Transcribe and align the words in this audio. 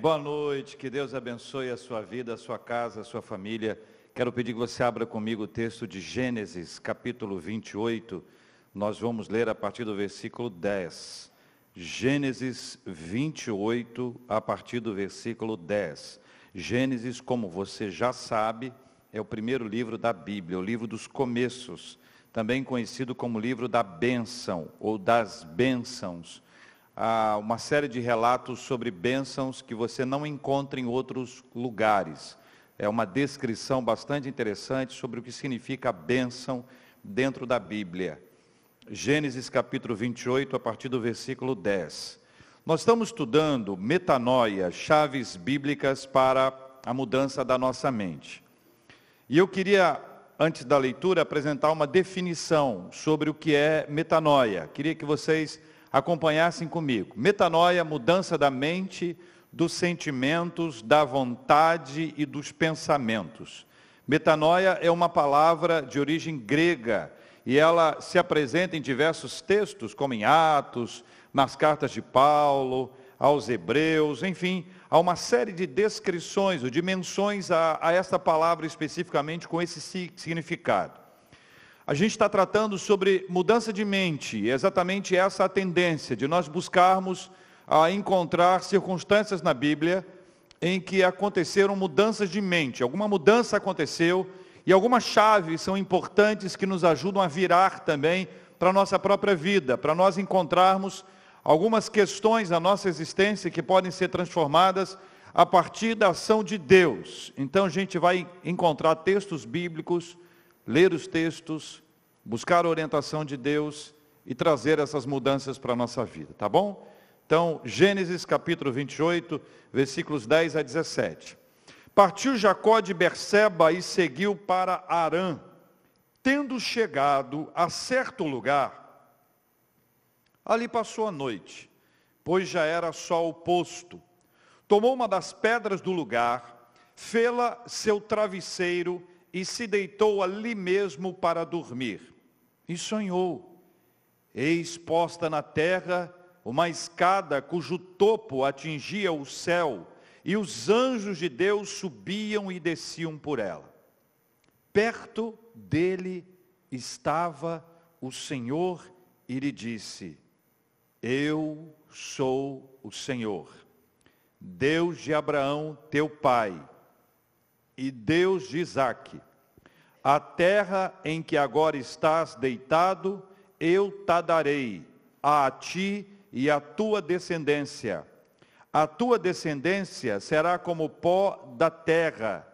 Boa 0.00 0.16
noite, 0.16 0.76
que 0.76 0.88
Deus 0.88 1.12
abençoe 1.12 1.70
a 1.70 1.76
sua 1.76 2.00
vida, 2.02 2.32
a 2.32 2.36
sua 2.36 2.56
casa, 2.56 3.00
a 3.00 3.04
sua 3.04 3.20
família. 3.20 3.82
Quero 4.14 4.32
pedir 4.32 4.52
que 4.52 4.58
você 4.60 4.84
abra 4.84 5.04
comigo 5.04 5.42
o 5.42 5.48
texto 5.48 5.88
de 5.88 6.00
Gênesis, 6.00 6.78
capítulo 6.78 7.36
28. 7.36 8.22
Nós 8.72 9.00
vamos 9.00 9.28
ler 9.28 9.48
a 9.48 9.56
partir 9.56 9.84
do 9.84 9.96
versículo 9.96 10.48
10. 10.48 11.32
Gênesis 11.74 12.78
28, 12.86 14.20
a 14.28 14.40
partir 14.40 14.78
do 14.78 14.94
versículo 14.94 15.56
10. 15.56 16.20
Gênesis, 16.54 17.20
como 17.20 17.48
você 17.48 17.90
já 17.90 18.12
sabe, 18.12 18.72
é 19.12 19.20
o 19.20 19.24
primeiro 19.24 19.66
livro 19.66 19.98
da 19.98 20.12
Bíblia, 20.12 20.60
o 20.60 20.62
livro 20.62 20.86
dos 20.86 21.08
começos, 21.08 21.98
também 22.32 22.62
conhecido 22.62 23.16
como 23.16 23.40
livro 23.40 23.66
da 23.66 23.82
bênção 23.82 24.68
ou 24.78 24.96
das 24.96 25.42
bênçãos 25.42 26.40
uma 27.38 27.58
série 27.58 27.86
de 27.86 28.00
relatos 28.00 28.58
sobre 28.58 28.90
bênçãos 28.90 29.62
que 29.62 29.74
você 29.74 30.04
não 30.04 30.26
encontra 30.26 30.80
em 30.80 30.86
outros 30.86 31.44
lugares. 31.54 32.36
É 32.76 32.88
uma 32.88 33.04
descrição 33.04 33.82
bastante 33.82 34.28
interessante 34.28 34.94
sobre 34.94 35.20
o 35.20 35.22
que 35.22 35.30
significa 35.30 35.92
bênção 35.92 36.64
dentro 37.02 37.46
da 37.46 37.60
Bíblia. 37.60 38.20
Gênesis 38.90 39.48
capítulo 39.48 39.94
28, 39.94 40.56
a 40.56 40.60
partir 40.60 40.88
do 40.88 41.00
versículo 41.00 41.54
10. 41.54 42.18
Nós 42.66 42.80
estamos 42.80 43.10
estudando 43.10 43.76
metanoia, 43.76 44.70
chaves 44.72 45.36
bíblicas 45.36 46.04
para 46.04 46.52
a 46.84 46.92
mudança 46.92 47.44
da 47.44 47.56
nossa 47.56 47.92
mente. 47.92 48.42
E 49.28 49.38
eu 49.38 49.46
queria, 49.46 50.00
antes 50.38 50.64
da 50.64 50.76
leitura, 50.76 51.22
apresentar 51.22 51.70
uma 51.70 51.86
definição 51.86 52.88
sobre 52.90 53.30
o 53.30 53.34
que 53.34 53.54
é 53.54 53.86
metanoia. 53.88 54.68
Queria 54.72 54.94
que 54.94 55.04
vocês 55.04 55.60
acompanhassem 55.92 56.68
comigo. 56.68 57.14
Metanoia, 57.16 57.84
mudança 57.84 58.36
da 58.36 58.50
mente, 58.50 59.16
dos 59.52 59.72
sentimentos, 59.72 60.82
da 60.82 61.04
vontade 61.04 62.14
e 62.16 62.26
dos 62.26 62.52
pensamentos. 62.52 63.66
Metanoia 64.06 64.78
é 64.80 64.90
uma 64.90 65.08
palavra 65.08 65.82
de 65.82 65.98
origem 66.00 66.38
grega 66.38 67.12
e 67.44 67.58
ela 67.58 68.00
se 68.00 68.18
apresenta 68.18 68.76
em 68.76 68.80
diversos 68.80 69.40
textos, 69.40 69.94
como 69.94 70.14
em 70.14 70.24
Atos, 70.24 71.04
nas 71.32 71.56
cartas 71.56 71.90
de 71.90 72.02
Paulo, 72.02 72.92
aos 73.18 73.48
Hebreus, 73.48 74.22
enfim, 74.22 74.66
há 74.88 74.98
uma 74.98 75.16
série 75.16 75.52
de 75.52 75.66
descrições 75.66 76.62
ou 76.62 76.70
dimensões 76.70 77.50
a, 77.50 77.78
a 77.82 77.92
esta 77.92 78.18
palavra 78.18 78.66
especificamente 78.66 79.48
com 79.48 79.60
esse 79.60 79.80
significado. 79.80 81.07
A 81.88 81.94
gente 81.94 82.10
está 82.10 82.28
tratando 82.28 82.76
sobre 82.76 83.24
mudança 83.30 83.72
de 83.72 83.82
mente, 83.82 84.46
exatamente 84.46 85.16
essa 85.16 85.46
a 85.46 85.48
tendência 85.48 86.14
de 86.14 86.28
nós 86.28 86.46
buscarmos 86.46 87.30
a 87.66 87.90
encontrar 87.90 88.62
circunstâncias 88.62 89.40
na 89.40 89.54
Bíblia 89.54 90.06
em 90.60 90.82
que 90.82 91.02
aconteceram 91.02 91.74
mudanças 91.74 92.28
de 92.28 92.42
mente. 92.42 92.82
Alguma 92.82 93.08
mudança 93.08 93.56
aconteceu 93.56 94.30
e 94.66 94.72
algumas 94.74 95.02
chaves 95.02 95.62
são 95.62 95.78
importantes 95.78 96.56
que 96.56 96.66
nos 96.66 96.84
ajudam 96.84 97.22
a 97.22 97.26
virar 97.26 97.80
também 97.80 98.28
para 98.58 98.68
a 98.68 98.74
nossa 98.74 98.98
própria 98.98 99.34
vida, 99.34 99.78
para 99.78 99.94
nós 99.94 100.18
encontrarmos 100.18 101.06
algumas 101.42 101.88
questões 101.88 102.50
da 102.50 102.60
nossa 102.60 102.90
existência 102.90 103.50
que 103.50 103.62
podem 103.62 103.90
ser 103.90 104.08
transformadas 104.08 104.98
a 105.32 105.46
partir 105.46 105.94
da 105.94 106.08
ação 106.08 106.44
de 106.44 106.58
Deus. 106.58 107.32
Então 107.34 107.64
a 107.64 107.70
gente 107.70 107.96
vai 107.96 108.28
encontrar 108.44 108.94
textos 108.94 109.46
bíblicos 109.46 110.18
ler 110.68 110.92
os 110.92 111.06
textos, 111.06 111.82
buscar 112.22 112.66
a 112.66 112.68
orientação 112.68 113.24
de 113.24 113.38
Deus 113.38 113.94
e 114.26 114.34
trazer 114.34 114.78
essas 114.78 115.06
mudanças 115.06 115.56
para 115.56 115.72
a 115.72 115.76
nossa 115.76 116.04
vida, 116.04 116.34
tá 116.34 116.46
bom? 116.46 116.86
Então, 117.24 117.62
Gênesis 117.64 118.26
capítulo 118.26 118.70
28, 118.70 119.40
versículos 119.72 120.26
10 120.26 120.56
a 120.56 120.62
17. 120.62 121.38
Partiu 121.94 122.36
Jacó 122.36 122.80
de 122.80 122.92
Berseba 122.92 123.72
e 123.72 123.80
seguiu 123.80 124.36
para 124.36 124.84
Arã. 124.86 125.40
Tendo 126.22 126.60
chegado 126.60 127.50
a 127.54 127.70
certo 127.70 128.24
lugar, 128.24 129.16
ali 130.44 130.68
passou 130.68 131.08
a 131.08 131.10
noite, 131.10 131.70
pois 132.22 132.46
já 132.46 132.64
era 132.66 132.92
sol 132.92 133.32
posto. 133.32 134.02
Tomou 134.66 134.92
uma 134.92 135.08
das 135.08 135.32
pedras 135.32 135.80
do 135.80 135.92
lugar, 135.92 136.70
fê-la 136.94 137.58
seu 137.66 138.02
travesseiro 138.02 139.02
e 139.32 139.44
se 139.44 139.66
deitou 139.66 140.22
ali 140.22 140.54
mesmo 140.54 141.12
para 141.12 141.44
dormir. 141.44 142.14
E 142.68 142.76
sonhou. 142.76 143.62
Eis 144.34 144.76
posta 144.76 145.28
na 145.28 145.42
terra 145.42 146.14
uma 146.44 146.68
escada 146.68 147.42
cujo 147.42 147.78
topo 147.78 148.44
atingia 148.44 149.12
o 149.12 149.24
céu, 149.26 149.86
e 150.24 150.36
os 150.36 150.68
anjos 150.68 151.18
de 151.18 151.28
Deus 151.28 151.68
subiam 151.68 152.50
e 152.50 152.58
desciam 152.58 153.18
por 153.18 153.38
ela. 153.38 153.72
Perto 154.72 155.38
dele 155.54 156.26
estava 156.70 157.64
o 158.00 158.12
Senhor 158.12 158.90
e 159.28 159.38
lhe 159.38 159.52
disse: 159.52 160.18
Eu 161.02 161.74
sou 161.90 162.78
o 162.82 162.90
Senhor, 162.90 163.50
Deus 164.40 164.98
de 164.98 165.12
Abraão, 165.12 165.76
teu 165.90 166.08
pai 166.08 166.58
e 167.78 167.92
Deus 167.92 168.48
de 168.48 168.58
Isaac. 168.58 169.20
A 170.02 170.18
terra 170.18 170.92
em 171.04 171.22
que 171.22 171.36
agora 171.36 171.76
estás 171.76 172.34
deitado, 172.34 173.22
eu 173.60 173.92
te 174.04 174.22
darei, 174.22 174.84
a 175.22 175.48
ti 175.48 176.04
e 176.32 176.50
à 176.50 176.60
tua 176.60 177.00
descendência. 177.00 178.04
A 178.72 178.86
tua 178.86 179.16
descendência 179.16 180.18
será 180.18 180.58
como 180.58 180.88
pó 180.88 181.54
da 181.56 181.70
terra, 181.70 182.44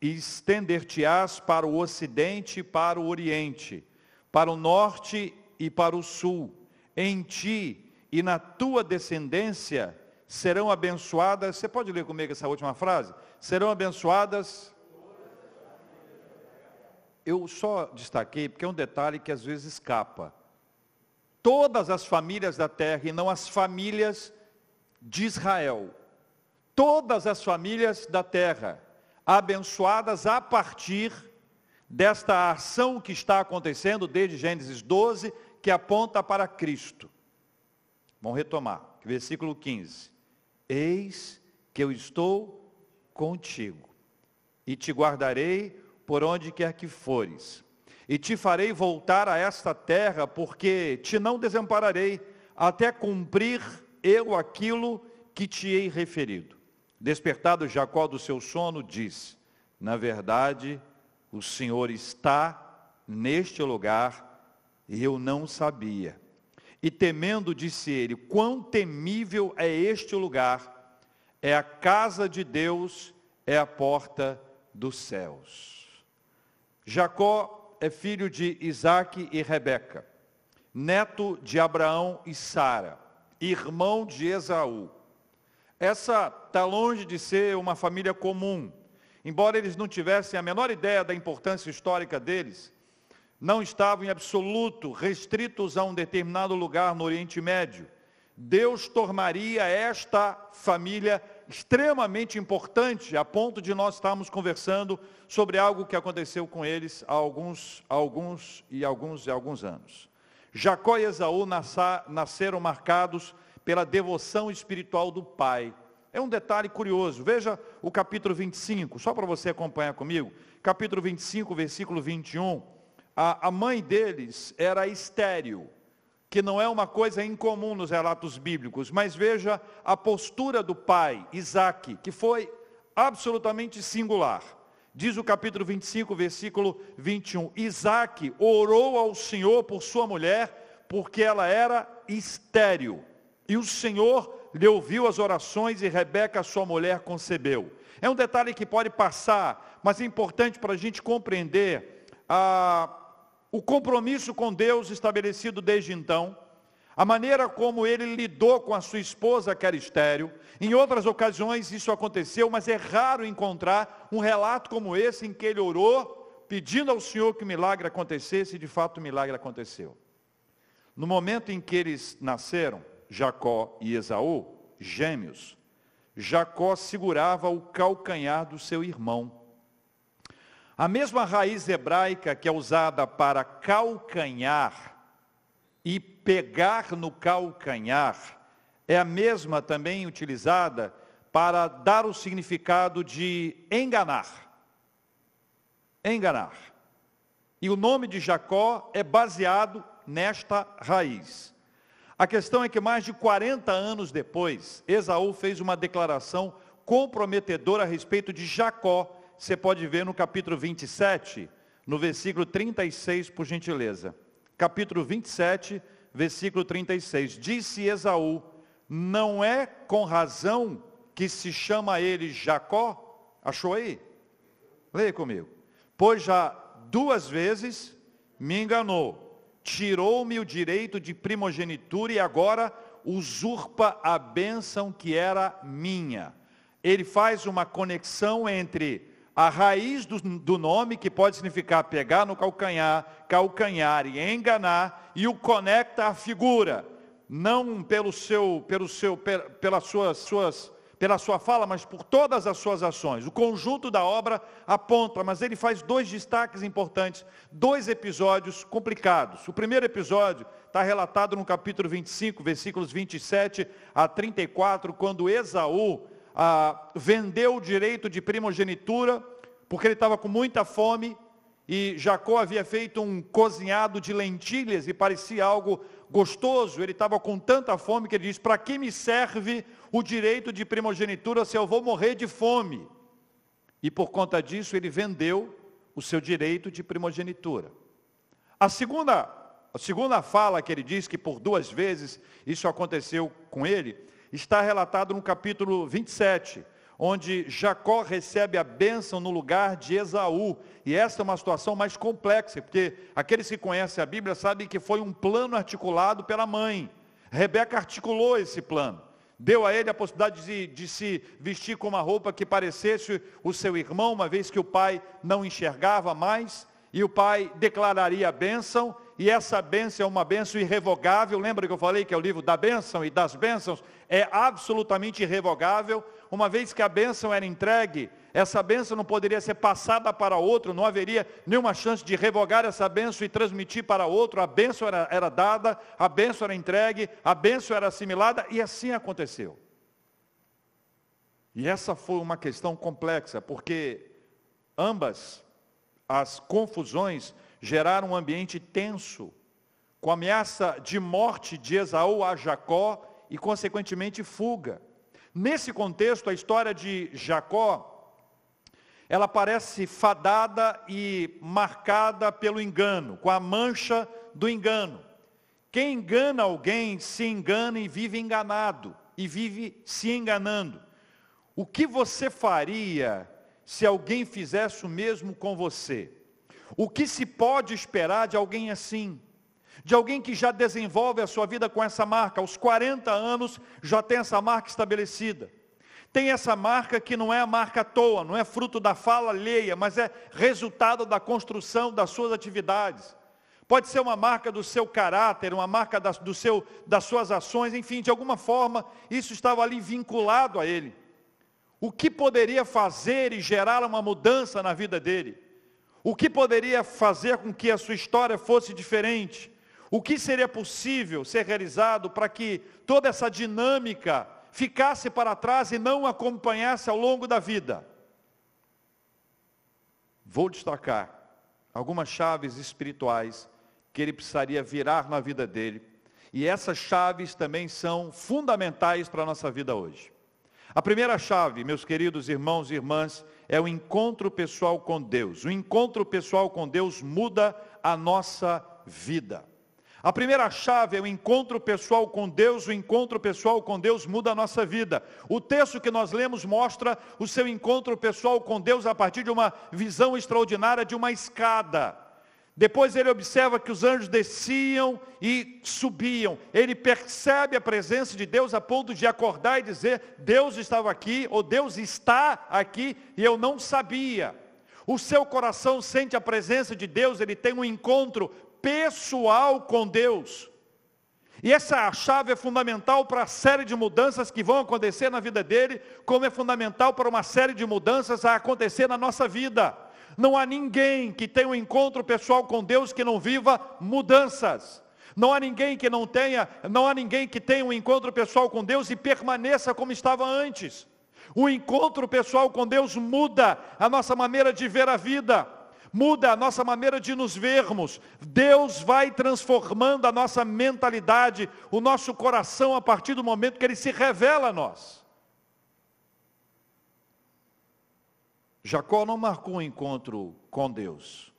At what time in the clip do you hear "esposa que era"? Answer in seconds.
158.98-159.76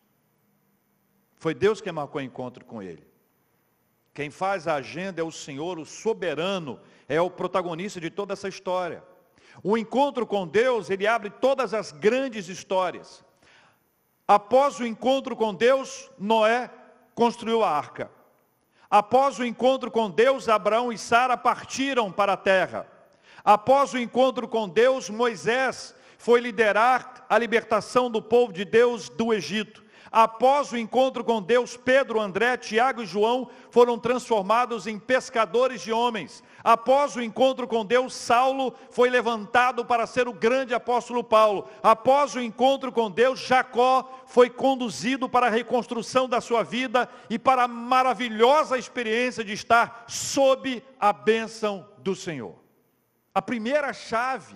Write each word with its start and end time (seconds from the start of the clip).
Foi 1.38 1.54
Deus 1.54 1.80
quem 1.80 1.94
marcou 1.94 2.20
o 2.20 2.22
um 2.22 2.28
encontro 2.28 2.66
com 2.66 2.84
ele. 2.84 3.08
Quem 4.14 4.30
faz 4.30 4.68
a 4.68 4.76
agenda 4.76 5.22
é 5.22 5.24
o 5.24 5.32
Senhor, 5.32 5.80
o 5.80 5.86
soberano, 5.86 6.78
é 7.08 7.22
o 7.22 7.32
protagonista 7.32 8.02
de 8.02 8.10
toda 8.10 8.34
essa 8.34 8.50
história. 8.50 9.02
O 9.64 9.78
encontro 9.78 10.28
com 10.28 10.46
Deus, 10.46 10.90
ele 10.90 11.08
abre 11.08 11.30
todas 11.30 11.74
as 11.74 11.94
grandes 11.94 12.50
histórias. 12.50 13.24
Após 14.28 14.78
o 14.82 14.86
encontro 14.86 15.34
com 15.34 15.56
Deus, 15.56 16.12
Noé 16.20 16.70
construiu 17.16 17.64
a 17.64 17.70
arca. 17.70 18.12
Após 18.90 19.40
o 19.40 19.46
encontro 19.46 19.90
com 19.90 20.12
Deus, 20.12 20.50
Abraão 20.50 20.92
e 20.92 20.98
Sara 20.98 21.38
partiram 21.38 22.12
para 22.12 22.34
a 22.34 22.38
terra. 22.38 22.86
Após 23.42 23.94
o 23.94 23.98
encontro 23.98 24.50
com 24.50 24.68
Deus, 24.68 25.10
Moisés 25.10 25.96
foi 26.22 26.40
liderar 26.40 27.26
a 27.28 27.36
libertação 27.36 28.08
do 28.08 28.22
povo 28.22 28.54
de 28.54 28.64
Deus 28.64 29.10
do 29.10 29.34
Egito. 29.34 29.84
Após 30.12 30.72
o 30.72 30.78
encontro 30.78 31.24
com 31.24 31.42
Deus, 31.42 31.76
Pedro, 31.76 32.20
André, 32.20 32.58
Tiago 32.58 33.02
e 33.02 33.08
João 33.08 33.50
foram 33.72 33.98
transformados 33.98 34.86
em 34.86 35.00
pescadores 35.00 35.82
de 35.82 35.92
homens. 35.92 36.44
Após 36.64 37.16
o 37.16 37.22
encontro 37.24 37.68
com 37.68 37.84
Deus, 37.84 38.14
Saulo 38.14 38.76
foi 38.92 39.10
levantado 39.10 39.84
para 39.84 40.06
ser 40.06 40.28
o 40.28 40.34
grande 40.34 40.76
apóstolo 40.76 41.24
Paulo. 41.24 41.68
Após 41.82 42.36
o 42.36 42.40
encontro 42.40 42.92
com 42.92 43.10
Deus, 43.10 43.40
Jacó 43.40 44.08
foi 44.28 44.48
conduzido 44.48 45.28
para 45.28 45.48
a 45.48 45.52
reconstrução 45.52 46.30
da 46.30 46.40
sua 46.40 46.62
vida 46.62 47.10
e 47.32 47.40
para 47.40 47.64
a 47.64 47.68
maravilhosa 47.68 48.78
experiência 48.78 49.44
de 49.44 49.54
estar 49.54 50.04
sob 50.08 50.84
a 51.00 51.12
bênção 51.12 51.88
do 51.98 52.16
Senhor. 52.16 52.62
A 53.34 53.42
primeira 53.42 53.92
chave 53.92 54.56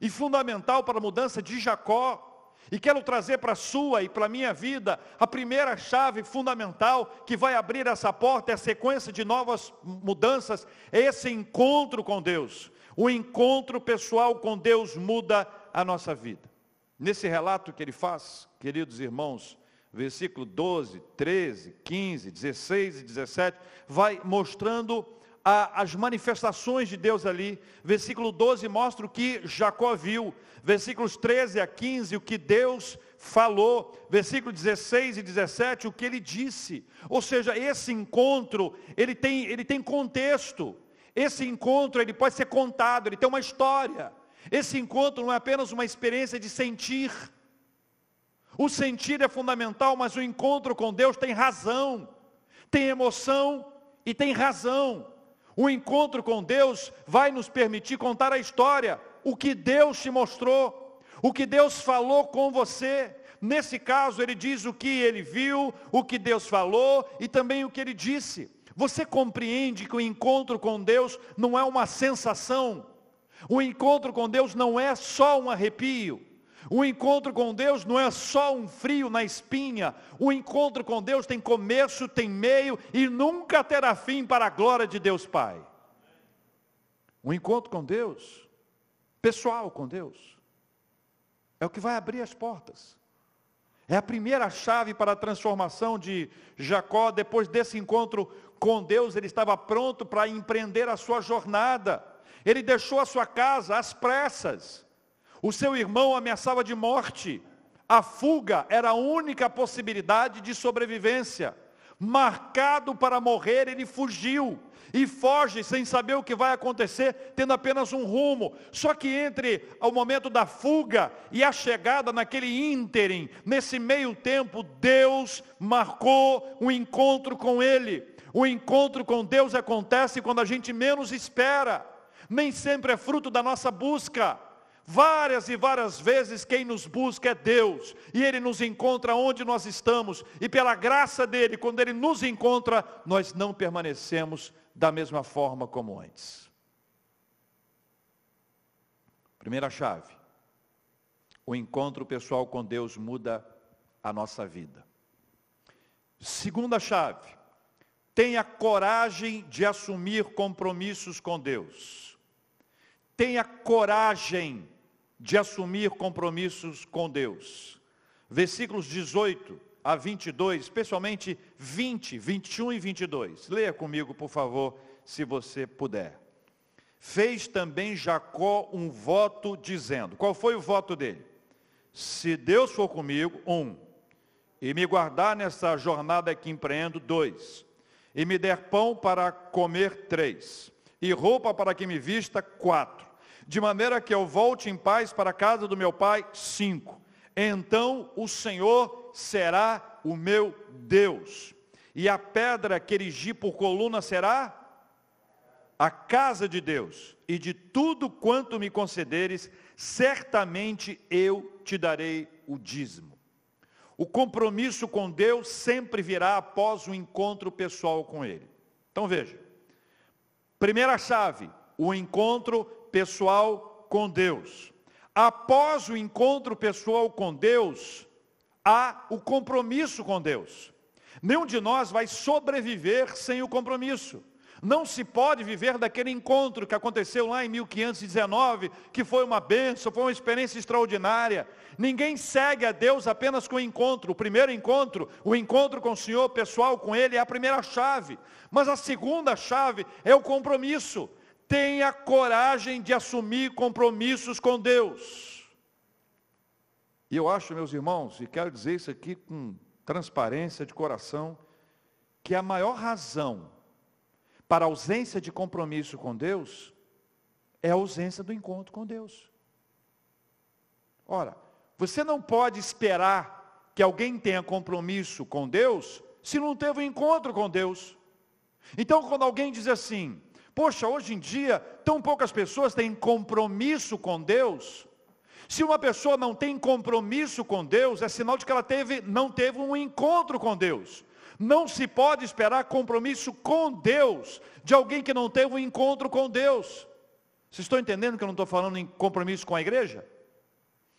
e 0.00 0.08
fundamental 0.08 0.82
para 0.82 0.98
a 0.98 1.00
mudança 1.00 1.42
de 1.42 1.58
Jacó 1.60 2.26
e 2.70 2.80
quero 2.80 3.02
trazer 3.02 3.38
para 3.38 3.52
a 3.52 3.56
sua 3.56 4.02
e 4.02 4.08
para 4.08 4.26
a 4.26 4.28
minha 4.28 4.52
vida 4.52 4.98
a 5.18 5.26
primeira 5.26 5.76
chave 5.76 6.24
fundamental 6.24 7.06
que 7.26 7.36
vai 7.36 7.54
abrir 7.54 7.86
essa 7.86 8.12
porta, 8.12 8.50
é 8.50 8.54
a 8.54 8.58
sequência 8.58 9.12
de 9.12 9.24
novas 9.24 9.72
mudanças, 9.82 10.66
é 10.90 11.00
esse 11.00 11.30
encontro 11.30 12.02
com 12.02 12.20
Deus. 12.20 12.70
O 12.96 13.08
encontro 13.10 13.80
pessoal 13.80 14.36
com 14.36 14.56
Deus 14.56 14.96
muda 14.96 15.46
a 15.72 15.84
nossa 15.84 16.14
vida. 16.14 16.50
Nesse 16.98 17.28
relato 17.28 17.72
que 17.72 17.82
ele 17.82 17.92
faz, 17.92 18.48
queridos 18.58 19.00
irmãos, 19.00 19.58
versículo 19.92 20.44
12, 20.46 21.00
13, 21.16 21.76
15, 21.84 22.30
16 22.30 23.00
e 23.00 23.04
17, 23.04 23.58
vai 23.86 24.20
mostrando 24.24 25.06
a, 25.48 25.80
as 25.80 25.94
manifestações 25.94 26.88
de 26.88 26.96
Deus 26.96 27.24
ali. 27.24 27.56
Versículo 27.84 28.32
12 28.32 28.66
mostra 28.66 29.06
o 29.06 29.08
que 29.08 29.40
Jacó 29.44 29.94
viu. 29.94 30.34
Versículos 30.60 31.16
13 31.16 31.60
a 31.60 31.68
15, 31.68 32.16
o 32.16 32.20
que 32.20 32.36
Deus 32.36 32.98
falou. 33.16 34.08
Versículo 34.10 34.52
16 34.52 35.18
e 35.18 35.22
17, 35.22 35.86
o 35.86 35.92
que 35.92 36.04
ele 36.04 36.18
disse. 36.18 36.84
Ou 37.08 37.22
seja, 37.22 37.56
esse 37.56 37.92
encontro, 37.92 38.74
ele 38.96 39.14
tem, 39.14 39.46
ele 39.46 39.64
tem 39.64 39.80
contexto. 39.80 40.74
Esse 41.14 41.46
encontro, 41.46 42.02
ele 42.02 42.12
pode 42.12 42.34
ser 42.34 42.46
contado, 42.46 43.06
ele 43.06 43.16
tem 43.16 43.28
uma 43.28 43.38
história. 43.38 44.12
Esse 44.50 44.76
encontro 44.80 45.24
não 45.24 45.32
é 45.32 45.36
apenas 45.36 45.70
uma 45.70 45.84
experiência 45.84 46.40
de 46.40 46.50
sentir. 46.50 47.12
O 48.58 48.68
sentir 48.68 49.22
é 49.22 49.28
fundamental, 49.28 49.96
mas 49.96 50.16
o 50.16 50.22
encontro 50.22 50.74
com 50.74 50.92
Deus 50.92 51.16
tem 51.16 51.32
razão, 51.32 52.08
tem 52.68 52.88
emoção 52.88 53.72
e 54.04 54.12
tem 54.12 54.32
razão. 54.32 55.14
O 55.56 55.70
encontro 55.70 56.22
com 56.22 56.42
Deus 56.42 56.92
vai 57.06 57.32
nos 57.32 57.48
permitir 57.48 57.96
contar 57.96 58.30
a 58.30 58.38
história, 58.38 59.00
o 59.24 59.34
que 59.34 59.54
Deus 59.54 59.98
te 59.98 60.10
mostrou, 60.10 61.00
o 61.22 61.32
que 61.32 61.46
Deus 61.46 61.80
falou 61.80 62.26
com 62.26 62.52
você. 62.52 63.16
Nesse 63.40 63.78
caso, 63.78 64.22
ele 64.22 64.34
diz 64.34 64.66
o 64.66 64.74
que 64.74 65.00
ele 65.00 65.22
viu, 65.22 65.72
o 65.90 66.04
que 66.04 66.18
Deus 66.18 66.46
falou 66.46 67.08
e 67.18 67.26
também 67.26 67.64
o 67.64 67.70
que 67.70 67.80
ele 67.80 67.94
disse. 67.94 68.50
Você 68.76 69.06
compreende 69.06 69.86
que 69.86 69.96
o 69.96 70.00
encontro 70.00 70.58
com 70.58 70.82
Deus 70.82 71.18
não 71.36 71.58
é 71.58 71.64
uma 71.64 71.86
sensação, 71.86 72.86
o 73.48 73.62
encontro 73.62 74.12
com 74.12 74.28
Deus 74.28 74.54
não 74.54 74.78
é 74.78 74.94
só 74.94 75.40
um 75.40 75.50
arrepio. 75.50 76.20
O 76.70 76.84
encontro 76.84 77.32
com 77.32 77.54
Deus 77.54 77.84
não 77.84 77.98
é 77.98 78.10
só 78.10 78.54
um 78.54 78.66
frio 78.66 79.08
na 79.08 79.22
espinha. 79.22 79.94
O 80.18 80.32
encontro 80.32 80.84
com 80.84 81.02
Deus 81.02 81.26
tem 81.26 81.40
começo, 81.40 82.08
tem 82.08 82.28
meio 82.28 82.78
e 82.92 83.08
nunca 83.08 83.62
terá 83.62 83.94
fim 83.94 84.24
para 84.24 84.46
a 84.46 84.50
glória 84.50 84.86
de 84.86 84.98
Deus 84.98 85.26
Pai. 85.26 85.60
O 87.22 87.32
encontro 87.32 87.70
com 87.70 87.84
Deus, 87.84 88.48
pessoal 89.20 89.70
com 89.70 89.86
Deus, 89.86 90.36
é 91.58 91.66
o 91.66 91.70
que 91.70 91.80
vai 91.80 91.96
abrir 91.96 92.20
as 92.20 92.32
portas. 92.32 92.96
É 93.88 93.96
a 93.96 94.02
primeira 94.02 94.48
chave 94.50 94.92
para 94.92 95.12
a 95.12 95.16
transformação 95.16 95.98
de 95.98 96.30
Jacó. 96.56 97.10
Depois 97.10 97.48
desse 97.48 97.78
encontro 97.78 98.26
com 98.58 98.82
Deus, 98.82 99.14
ele 99.14 99.26
estava 99.26 99.56
pronto 99.56 100.04
para 100.04 100.28
empreender 100.28 100.88
a 100.88 100.96
sua 100.96 101.20
jornada. 101.20 102.04
Ele 102.44 102.62
deixou 102.62 103.00
a 103.00 103.06
sua 103.06 103.26
casa 103.26 103.76
às 103.76 103.92
pressas. 103.92 104.85
O 105.42 105.52
seu 105.52 105.76
irmão 105.76 106.14
ameaçava 106.14 106.64
de 106.64 106.74
morte. 106.74 107.42
A 107.88 108.02
fuga 108.02 108.66
era 108.68 108.90
a 108.90 108.94
única 108.94 109.48
possibilidade 109.48 110.40
de 110.40 110.54
sobrevivência. 110.54 111.54
Marcado 111.98 112.94
para 112.94 113.20
morrer, 113.20 113.68
ele 113.68 113.86
fugiu. 113.86 114.58
E 114.92 115.06
foge 115.06 115.62
sem 115.62 115.84
saber 115.84 116.14
o 116.14 116.22
que 116.22 116.34
vai 116.34 116.52
acontecer, 116.52 117.12
tendo 117.34 117.52
apenas 117.52 117.92
um 117.92 118.04
rumo. 118.04 118.54
Só 118.72 118.94
que 118.94 119.08
entre 119.08 119.68
o 119.80 119.90
momento 119.90 120.30
da 120.30 120.46
fuga 120.46 121.12
e 121.30 121.44
a 121.44 121.52
chegada 121.52 122.12
naquele 122.12 122.72
ínterim, 122.72 123.28
nesse 123.44 123.78
meio 123.78 124.14
tempo, 124.14 124.62
Deus 124.62 125.42
marcou 125.58 126.56
um 126.60 126.70
encontro 126.70 127.36
com 127.36 127.62
ele. 127.62 128.06
O 128.32 128.46
encontro 128.46 129.04
com 129.04 129.24
Deus 129.24 129.54
acontece 129.54 130.22
quando 130.22 130.40
a 130.40 130.44
gente 130.44 130.72
menos 130.72 131.12
espera. 131.12 131.86
Nem 132.28 132.50
sempre 132.52 132.92
é 132.92 132.96
fruto 132.96 133.30
da 133.30 133.42
nossa 133.42 133.70
busca. 133.70 134.38
Várias 134.86 135.48
e 135.48 135.56
várias 135.56 135.98
vezes 135.98 136.44
quem 136.44 136.64
nos 136.64 136.86
busca 136.86 137.30
é 137.30 137.34
Deus, 137.34 137.94
e 138.14 138.22
Ele 138.22 138.38
nos 138.38 138.60
encontra 138.60 139.16
onde 139.16 139.44
nós 139.44 139.66
estamos, 139.66 140.24
e 140.40 140.48
pela 140.48 140.76
graça 140.76 141.26
dEle, 141.26 141.56
quando 141.56 141.80
Ele 141.80 141.92
nos 141.92 142.22
encontra, 142.22 142.84
nós 143.04 143.34
não 143.34 143.52
permanecemos 143.52 144.54
da 144.72 144.92
mesma 144.92 145.24
forma 145.24 145.66
como 145.66 145.98
antes. 145.98 146.48
Primeira 149.40 149.68
chave. 149.68 150.14
O 151.44 151.54
encontro 151.54 152.06
pessoal 152.06 152.46
com 152.46 152.64
Deus 152.64 152.96
muda 152.96 153.44
a 154.02 154.12
nossa 154.12 154.46
vida. 154.46 154.86
Segunda 156.20 156.78
chave. 156.78 157.36
Tenha 158.14 158.44
coragem 158.44 159.42
de 159.48 159.64
assumir 159.64 160.24
compromissos 160.34 161.18
com 161.18 161.38
Deus. 161.38 162.16
Tenha 163.16 163.44
coragem 163.44 164.68
de 165.18 165.38
assumir 165.38 165.90
compromissos 165.90 166.84
com 166.84 167.08
Deus. 167.08 167.80
Versículos 168.28 168.86
18 168.86 169.60
a 169.82 169.94
22, 169.94 170.62
especialmente 170.62 171.38
20, 171.58 172.18
21 172.18 172.72
e 172.72 172.78
22. 172.78 173.48
Leia 173.48 173.72
comigo, 173.72 174.12
por 174.12 174.28
favor, 174.28 174.76
se 175.04 175.24
você 175.24 175.66
puder. 175.66 176.18
Fez 176.98 177.46
também 177.46 177.94
Jacó 177.94 178.68
um 178.72 178.90
voto 178.90 179.56
dizendo: 179.56 180.16
Qual 180.16 180.34
foi 180.34 180.54
o 180.54 180.60
voto 180.60 180.96
dele? 180.96 181.24
Se 181.92 182.36
Deus 182.36 182.72
for 182.72 182.88
comigo, 182.88 183.40
um, 183.46 183.76
e 184.60 184.74
me 184.74 184.84
guardar 184.84 185.36
nessa 185.36 185.76
jornada 185.76 186.34
que 186.34 186.50
empreendo, 186.50 186.98
dois, 186.98 187.64
e 188.14 188.24
me 188.24 188.38
der 188.38 188.68
pão 188.68 188.94
para 188.94 189.30
comer, 189.30 190.06
três, 190.08 190.72
e 191.00 191.12
roupa 191.12 191.54
para 191.54 191.74
que 191.74 191.86
me 191.86 191.98
vista, 191.98 192.42
quatro, 192.42 193.05
de 193.46 193.60
maneira 193.60 194.00
que 194.00 194.12
eu 194.12 194.26
volte 194.26 194.68
em 194.68 194.76
paz 194.76 195.12
para 195.12 195.30
a 195.30 195.34
casa 195.34 195.68
do 195.68 195.76
meu 195.76 195.92
pai, 195.92 196.26
cinco. 196.32 197.00
Então 197.36 198.10
o 198.16 198.26
Senhor 198.26 199.10
será 199.14 200.00
o 200.02 200.16
meu 200.16 200.54
Deus, 200.70 201.54
e 201.94 202.08
a 202.08 202.18
pedra 202.18 202.78
que 202.80 202.94
erigi 202.94 203.32
por 203.32 203.52
coluna 203.52 204.02
será 204.02 204.62
a 205.78 205.90
casa 205.90 206.48
de 206.48 206.60
Deus, 206.60 207.16
e 207.28 207.38
de 207.38 207.52
tudo 207.52 208.08
quanto 208.08 208.58
me 208.58 208.70
concederes, 208.70 209.50
certamente 209.76 211.00
eu 211.10 211.60
te 211.64 211.76
darei 211.76 212.28
o 212.46 212.58
dízimo. 212.58 213.18
O 213.98 214.06
compromisso 214.06 214.86
com 214.86 215.10
Deus 215.10 215.48
sempre 215.48 216.02
virá 216.02 216.36
após 216.36 216.86
o 216.86 216.94
encontro 216.94 217.50
pessoal 217.50 218.04
com 218.04 218.24
Ele. 218.24 218.48
Então 218.92 219.08
veja, 219.08 219.38
primeira 220.58 220.96
chave, 220.98 221.50
o 221.76 221.92
encontro 221.92 222.64
pessoal 222.90 223.86
com 223.88 224.08
Deus. 224.08 224.72
Após 225.14 225.88
o 225.88 225.96
encontro 225.96 226.54
pessoal 226.54 227.10
com 227.10 227.34
Deus, 227.34 228.06
há 228.64 229.06
o 229.08 229.18
compromisso 229.18 230.04
com 230.04 230.20
Deus. 230.20 230.72
Nenhum 231.22 231.46
de 231.46 231.60
nós 231.60 231.90
vai 231.90 232.06
sobreviver 232.06 233.16
sem 233.16 233.42
o 233.42 233.48
compromisso. 233.48 234.22
Não 234.62 234.86
se 234.86 235.04
pode 235.04 235.44
viver 235.44 235.76
daquele 235.76 236.10
encontro 236.10 236.66
que 236.66 236.74
aconteceu 236.74 237.26
lá 237.26 237.44
em 237.44 237.48
1519, 237.48 238.70
que 238.92 239.04
foi 239.04 239.22
uma 239.22 239.38
benção, 239.38 239.92
foi 239.92 240.04
uma 240.04 240.12
experiência 240.12 240.58
extraordinária. 240.58 241.46
Ninguém 241.76 242.16
segue 242.16 242.64
a 242.64 242.72
Deus 242.72 243.06
apenas 243.06 243.46
com 243.46 243.56
o 243.56 243.60
encontro. 243.60 244.12
O 244.12 244.14
primeiro 244.14 244.50
encontro, 244.50 245.08
o 245.22 245.36
encontro 245.36 245.80
com 245.80 245.92
o 245.92 245.96
Senhor 245.96 246.28
pessoal 246.30 246.78
com 246.78 246.96
Ele 246.96 247.16
é 247.16 247.20
a 247.20 247.26
primeira 247.26 247.62
chave. 247.62 248.18
Mas 248.50 248.66
a 248.66 248.76
segunda 248.76 249.36
chave 249.36 249.86
é 250.04 250.14
o 250.14 250.22
compromisso. 250.22 251.08
Tenha 251.48 251.92
coragem 251.92 252.82
de 252.82 252.92
assumir 252.92 253.54
compromissos 253.54 254.40
com 254.40 254.58
Deus. 254.58 255.48
E 257.10 257.16
eu 257.16 257.28
acho, 257.28 257.54
meus 257.54 257.72
irmãos, 257.72 258.20
e 258.20 258.26
quero 258.26 258.50
dizer 258.50 258.74
isso 258.74 258.90
aqui 258.90 259.14
com 259.14 259.54
transparência 259.84 260.66
de 260.66 260.74
coração, 260.74 261.38
que 262.22 262.34
a 262.34 262.42
maior 262.42 262.74
razão 262.74 263.48
para 264.48 264.64
a 264.64 264.68
ausência 264.68 265.20
de 265.20 265.30
compromisso 265.30 265.96
com 265.96 266.14
Deus 266.14 266.74
é 267.62 267.70
a 267.70 267.74
ausência 267.74 268.24
do 268.24 268.32
encontro 268.32 268.72
com 268.72 268.84
Deus. 268.84 269.30
Ora, 271.06 271.36
você 271.78 272.02
não 272.02 272.20
pode 272.20 272.58
esperar 272.58 273.70
que 273.74 273.82
alguém 273.82 274.18
tenha 274.18 274.42
compromisso 274.42 275.24
com 275.24 275.48
Deus 275.48 276.02
se 276.22 276.40
não 276.40 276.56
teve 276.56 276.80
um 276.80 276.82
encontro 276.82 277.32
com 277.32 277.48
Deus. 277.48 277.96
Então, 278.76 279.08
quando 279.08 279.22
alguém 279.22 279.52
diz 279.52 279.68
assim, 279.68 280.20
poxa, 280.56 280.88
hoje 280.88 281.12
em 281.12 281.18
dia 281.18 281.58
tão 281.84 282.00
poucas 282.00 282.32
pessoas 282.32 282.74
têm 282.74 282.94
compromisso 282.94 283.98
com 283.98 284.20
Deus. 284.20 284.86
Se 285.46 285.62
uma 285.62 285.78
pessoa 285.78 286.16
não 286.16 286.34
tem 286.34 286.58
compromisso 286.58 287.44
com 287.44 287.64
Deus, 287.64 288.00
é 288.00 288.08
sinal 288.08 288.38
de 288.38 288.46
que 288.46 288.50
ela 288.50 288.62
teve, 288.62 289.02
não 289.02 289.30
teve 289.30 289.58
um 289.58 289.76
encontro 289.76 290.40
com 290.40 290.56
Deus. 290.56 291.04
Não 291.38 291.68
se 291.68 291.86
pode 291.86 292.24
esperar 292.24 292.64
compromisso 292.64 293.32
com 293.34 293.70
Deus 293.70 294.40
de 294.64 294.72
alguém 294.72 295.02
que 295.02 295.12
não 295.12 295.28
teve 295.28 295.54
um 295.54 295.58
encontro 295.58 296.08
com 296.08 296.28
Deus. 296.28 296.88
Vocês 297.50 297.66
estão 297.66 297.78
entendendo 297.78 298.16
que 298.16 298.24
eu 298.24 298.26
não 298.26 298.32
estou 298.32 298.46
falando 298.46 298.78
em 298.78 298.86
compromisso 298.86 299.46
com 299.46 299.54
a 299.54 299.60
igreja? 299.60 300.04